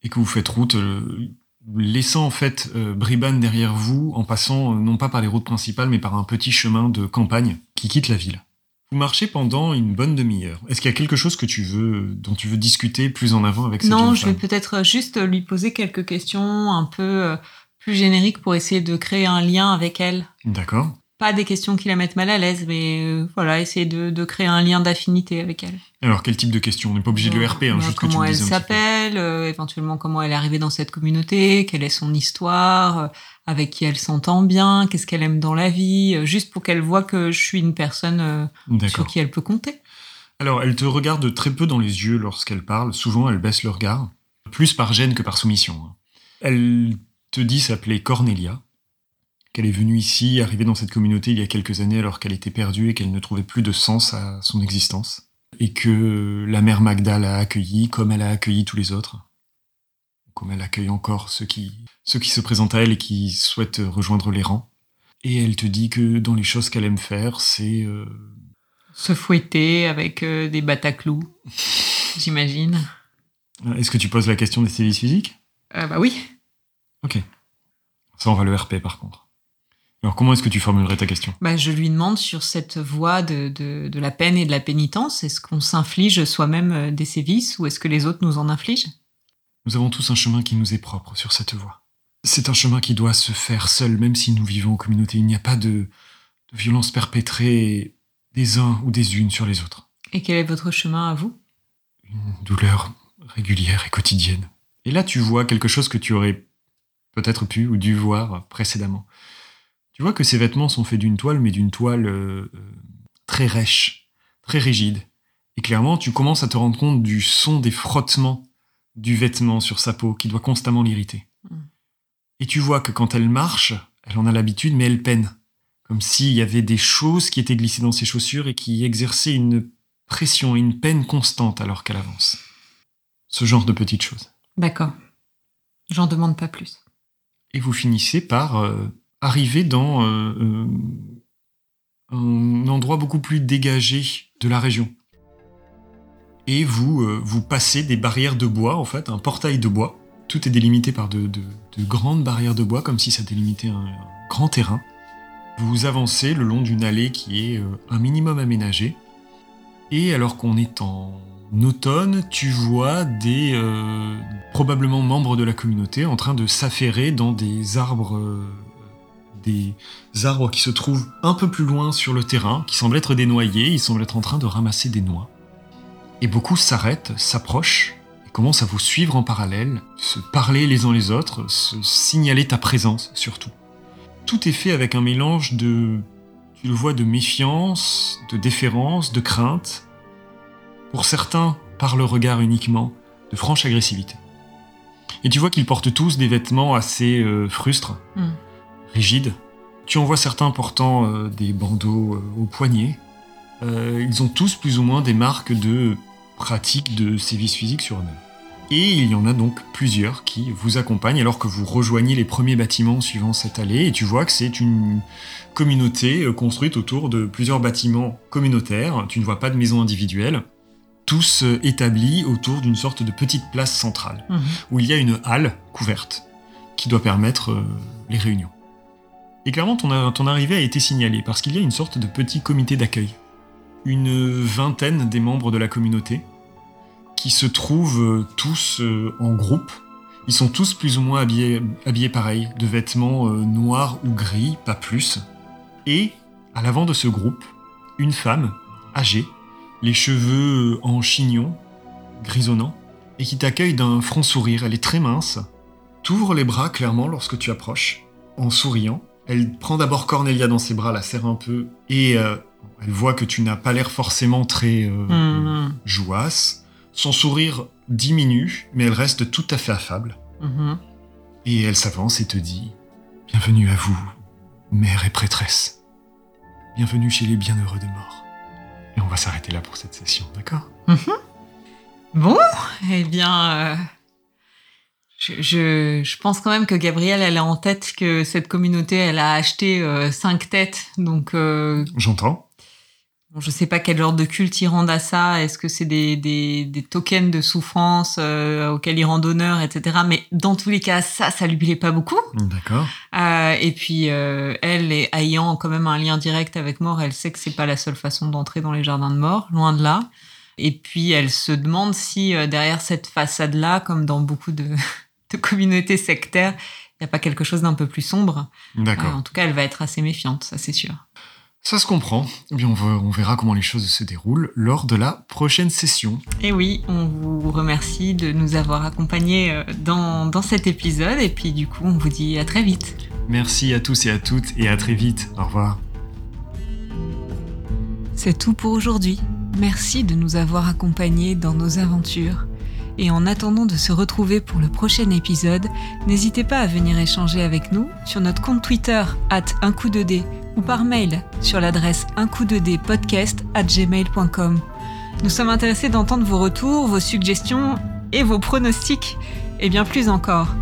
[0.03, 1.31] et que vous faites route, euh,
[1.77, 5.45] laissant en fait euh, Bribane derrière vous en passant euh, non pas par les routes
[5.45, 8.43] principales mais par un petit chemin de campagne qui quitte la ville.
[8.91, 10.61] Vous marchez pendant une bonne demi-heure.
[10.69, 13.45] Est-ce qu'il y a quelque chose que tu veux, dont tu veux discuter plus en
[13.45, 17.37] avant avec cette Non, je vais peut-être juste lui poser quelques questions un peu
[17.79, 20.27] plus générique pour essayer de créer un lien avec elle.
[20.45, 21.00] D'accord.
[21.21, 24.47] Pas des questions qui la mettent mal à l'aise, mais euh, voilà, essayer de, créer
[24.47, 25.79] un lien d'affinité avec elle.
[26.01, 26.93] Alors, quel type de questions?
[26.93, 30.23] On n'est pas obligé de le RP, hein, juste comment elle s'appelle, euh, éventuellement comment
[30.23, 33.09] elle est arrivée dans cette communauté, quelle est son histoire, euh,
[33.47, 37.03] avec qui elle s'entend bien, qu'est-ce qu'elle aime dans la vie, juste pour qu'elle voit
[37.03, 38.49] que je suis une personne
[38.89, 39.83] sur qui elle peut compter.
[40.39, 42.95] Alors, elle te regarde très peu dans les yeux lorsqu'elle parle.
[42.95, 44.09] Souvent, elle baisse le regard,
[44.51, 45.83] plus par gêne que par soumission.
[45.85, 45.97] Hein.
[46.41, 46.95] Elle
[47.31, 48.63] te dit s'appeler Cornelia,
[49.61, 52.33] qu'elle est venue ici, arrivée dans cette communauté il y a quelques années alors qu'elle
[52.33, 56.63] était perdue et qu'elle ne trouvait plus de sens à son existence, et que la
[56.63, 59.19] mère Magda l'a accueillie comme elle a accueilli tous les autres,
[60.33, 63.83] comme elle accueille encore ceux qui, ceux qui se présentent à elle et qui souhaitent
[63.85, 64.71] rejoindre les rangs.
[65.25, 67.83] Et elle te dit que dans les choses qu'elle aime faire, c'est...
[67.83, 68.07] Euh,
[68.95, 71.23] se fouetter avec euh, des bataclous,
[72.17, 72.81] j'imagine.
[73.77, 75.39] Est-ce que tu poses la question des services physiques?
[75.77, 76.19] Euh, Bah oui.
[77.05, 77.19] Ok.
[78.17, 79.20] Ça, on va le RP par contre.
[80.03, 81.35] Alors, comment est-ce que tu formulerais ta question?
[81.43, 85.25] Bah, Je lui demande sur cette voie de, de, la peine et de la pénitence,
[85.25, 88.89] est-ce qu'on s'inflige soi-même euh, des sévices ou est-ce que les autres nous en infligent?
[89.67, 91.83] Nous avons tous un chemin qui nous est propre sur cette voie.
[92.25, 95.19] C'est un chemin qui doit se faire seul, même si nous vivons en communauté.
[95.19, 95.89] Il n'y a pas de,
[96.53, 97.95] de violence perpétrée
[98.35, 99.91] des uns ou des unes sur les autres.
[100.13, 101.39] Et quel est votre chemin à vous?
[102.05, 102.93] Une douleur
[103.29, 104.49] régulière et quotidienne.
[104.85, 106.47] Et là, tu vois quelque chose que tu aurais
[107.13, 109.07] peut-être pu ou dû voir précédemment.
[110.01, 112.75] Tu vois que ces vêtements sont faits d'une toile, mais d'une toile euh, euh,
[113.27, 114.09] très rêche,
[114.41, 115.03] très rigide.
[115.59, 118.43] Et clairement, tu commences à te rendre compte du son des frottements
[118.97, 121.29] du vêtement sur sa peau qui doit constamment l'irriter.
[121.51, 121.57] Mm.
[122.39, 123.75] Et tu vois que quand elle marche,
[124.05, 125.37] elle en a l'habitude, mais elle peine.
[125.83, 129.35] Comme s'il y avait des choses qui étaient glissées dans ses chaussures et qui exerçaient
[129.35, 129.71] une
[130.07, 132.39] pression et une peine constante alors qu'elle avance.
[133.29, 134.31] Ce genre de petites choses.
[134.57, 134.95] D'accord.
[135.91, 136.79] J'en demande pas plus
[137.53, 138.89] et vous finissez par euh,
[139.21, 140.67] arriver dans euh, euh,
[142.11, 144.03] un endroit beaucoup plus dégagé
[144.41, 144.89] de la région.
[146.47, 149.97] Et vous, vous passez des barrières de bois, en fait, un portail de bois.
[150.27, 151.31] Tout est délimité par de,
[151.79, 153.85] grandes barrières de bois, comme si ça délimitait un,
[154.29, 154.81] grand terrain.
[155.59, 158.97] Vous avancez le long d'une allée qui est un minimum aménagée.
[159.93, 161.21] Et alors qu'on est en
[161.63, 164.17] automne, tu vois des euh,
[164.53, 168.47] probablement membres de la communauté en train de s'affairer dans des arbres, euh,
[169.45, 169.75] des
[170.25, 173.27] arbres qui se trouvent un peu plus loin sur le terrain, qui semblent être des
[173.27, 173.69] noyers.
[173.69, 175.29] Ils semblent être en train de ramasser des noix.
[176.21, 177.95] Et beaucoup s'arrêtent, s'approchent
[178.27, 182.47] et commencent à vous suivre en parallèle, se parler les uns les autres, se signaler
[182.47, 183.51] ta présence surtout.
[184.27, 185.99] Tout est fait avec un mélange de,
[186.61, 189.87] tu le vois, de méfiance, de déférence, de crainte
[190.93, 192.93] pour certains par le regard uniquement,
[193.31, 194.15] de franche agressivité.
[195.25, 198.29] Et tu vois qu'ils portent tous des vêtements assez euh, frustres, hmm.
[198.95, 199.33] Rigides.
[199.87, 202.99] Tu en vois certains portant euh, des bandeaux euh, au poignet.
[203.63, 205.97] ils ont tous plus ou moins des marques de
[206.37, 208.15] pratique de sévices physiques sur eux-mêmes.
[208.71, 212.25] Et il y en a donc plusieurs qui vous accompagnent alors que vous rejoignez les
[212.25, 215.01] premiers bâtiments suivant cette allée et tu vois que c'est une
[215.55, 219.05] communauté construite autour de plusieurs bâtiments communautaires.
[219.09, 220.43] Tu ne vois pas de maisons individuelles
[221.11, 224.41] tous euh, établis autour d'une sorte de petite place centrale, Mhm.
[224.71, 226.23] où il y a une halle couverte
[226.77, 227.65] qui doit permettre euh,
[228.09, 228.51] les réunions.
[229.47, 232.41] Et clairement, ton, arrivée a été signalée parce qu'il y a une sorte de petit
[232.41, 233.15] comité d'accueil.
[233.85, 236.21] Une vingtaine des membres de la communauté
[237.17, 239.73] qui se trouvent euh, tous euh, en groupe.
[240.27, 244.57] Ils sont tous plus ou moins habillés, habillés pareil, de vêtements euh, noirs ou gris,
[244.65, 245.21] pas plus.
[245.87, 246.13] Et,
[246.55, 247.45] à l'avant de ce groupe,
[247.99, 248.53] une femme,
[248.95, 249.27] âgée,
[249.83, 251.55] les cheveux en chignon,
[252.23, 252.75] grisonnants,
[253.19, 254.65] et qui t'accueille d'un franc sourire.
[254.65, 255.39] Elle est très mince,
[256.03, 258.03] t'ouvre les bras clairement lorsque tu approches,
[258.37, 259.03] en souriant.
[259.27, 262.37] Elle prend d'abord Cornelia dans ses bras, la serre un peu, et euh,
[262.83, 265.75] elle voit que tu n'as pas l'air forcément très euh, Mhm.
[265.85, 266.65] jouasse.
[266.93, 270.17] Son sourire diminue, mais elle reste tout à fait affable.
[270.41, 270.79] Mhm.
[271.47, 272.73] Et elle s'avance et te dit
[273.29, 273.99] Bienvenue à vous,
[274.73, 275.83] mère et prêtresse.
[276.77, 278.25] Bienvenue chez les bienheureux de mort.
[278.97, 280.69] Et on va s'arrêter là pour cette session, d'accord?
[282.15, 282.37] Bon,
[282.91, 283.77] eh bien, euh,
[285.21, 288.97] je, je, je pense quand même que Gabrielle, elle a en tête que cette communauté,
[288.97, 290.87] elle a acheté euh, cinq têtes.
[290.97, 292.49] Donc, euh, J'entends.
[293.31, 295.43] bon, je sais pas quel genre de culte ils rendent à ça.
[295.43, 299.99] Est-ce que c'est des, des, des tokens de souffrance euh, auxquels ils rendent honneur, etc.
[300.07, 302.19] Mais dans tous les cas, ça, ça lui plaît pas beaucoup.
[302.33, 302.87] D'accord.
[303.15, 307.13] Euh, et puis, euh, elle, est- ayant quand même un lien direct avec mort, elle
[307.13, 309.83] sait que c'est pas la seule façon d'entrer dans les jardins de mort, loin de
[309.83, 310.01] là.
[310.57, 314.65] Et puis, elle se demande si euh, derrière cette façade-là, comme dans beaucoup de,
[315.33, 316.55] de communautés sectaires,
[317.01, 318.49] il n'y a pas quelque chose d'un peu plus sombre.
[318.77, 319.11] D'accord.
[319.15, 320.95] Euh, en tout cas, elle va être assez méfiante, ça c'est sûr.
[321.63, 322.27] Ça se comprend.
[322.51, 325.69] Eh bien, on, va- on verra comment les choses se déroulent lors de la prochaine
[325.69, 326.19] session.
[326.41, 331.19] Et oui, on vous remercie de nous avoir accompagnés euh, dans, dans cet épisode.
[331.21, 332.97] Et puis, du coup, on vous dit à très vite.
[333.29, 335.29] Merci à tous et à toutes et à très vite.
[335.37, 335.79] Au revoir.
[338.15, 339.21] C'est tout pour aujourd'hui.
[339.59, 342.47] Merci de nous avoir accompagnés dans nos aventures.
[343.03, 345.67] Et en attendant de se retrouver pour le prochain épisode,
[346.07, 350.03] n'hésitez pas à venir échanger avec nous sur notre compte Twitter at un coup de
[350.03, 350.23] dé
[350.59, 352.57] ou par mail sur l'adresse un coup de
[353.55, 354.61] at gmail.com.
[355.25, 357.77] Nous sommes intéressés d'entendre vos retours, vos suggestions
[358.13, 359.17] et vos pronostics
[359.61, 360.55] et bien plus encore.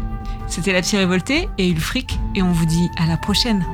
[0.47, 3.65] C'était la psy révoltée et Ulfric et on vous dit à la prochaine.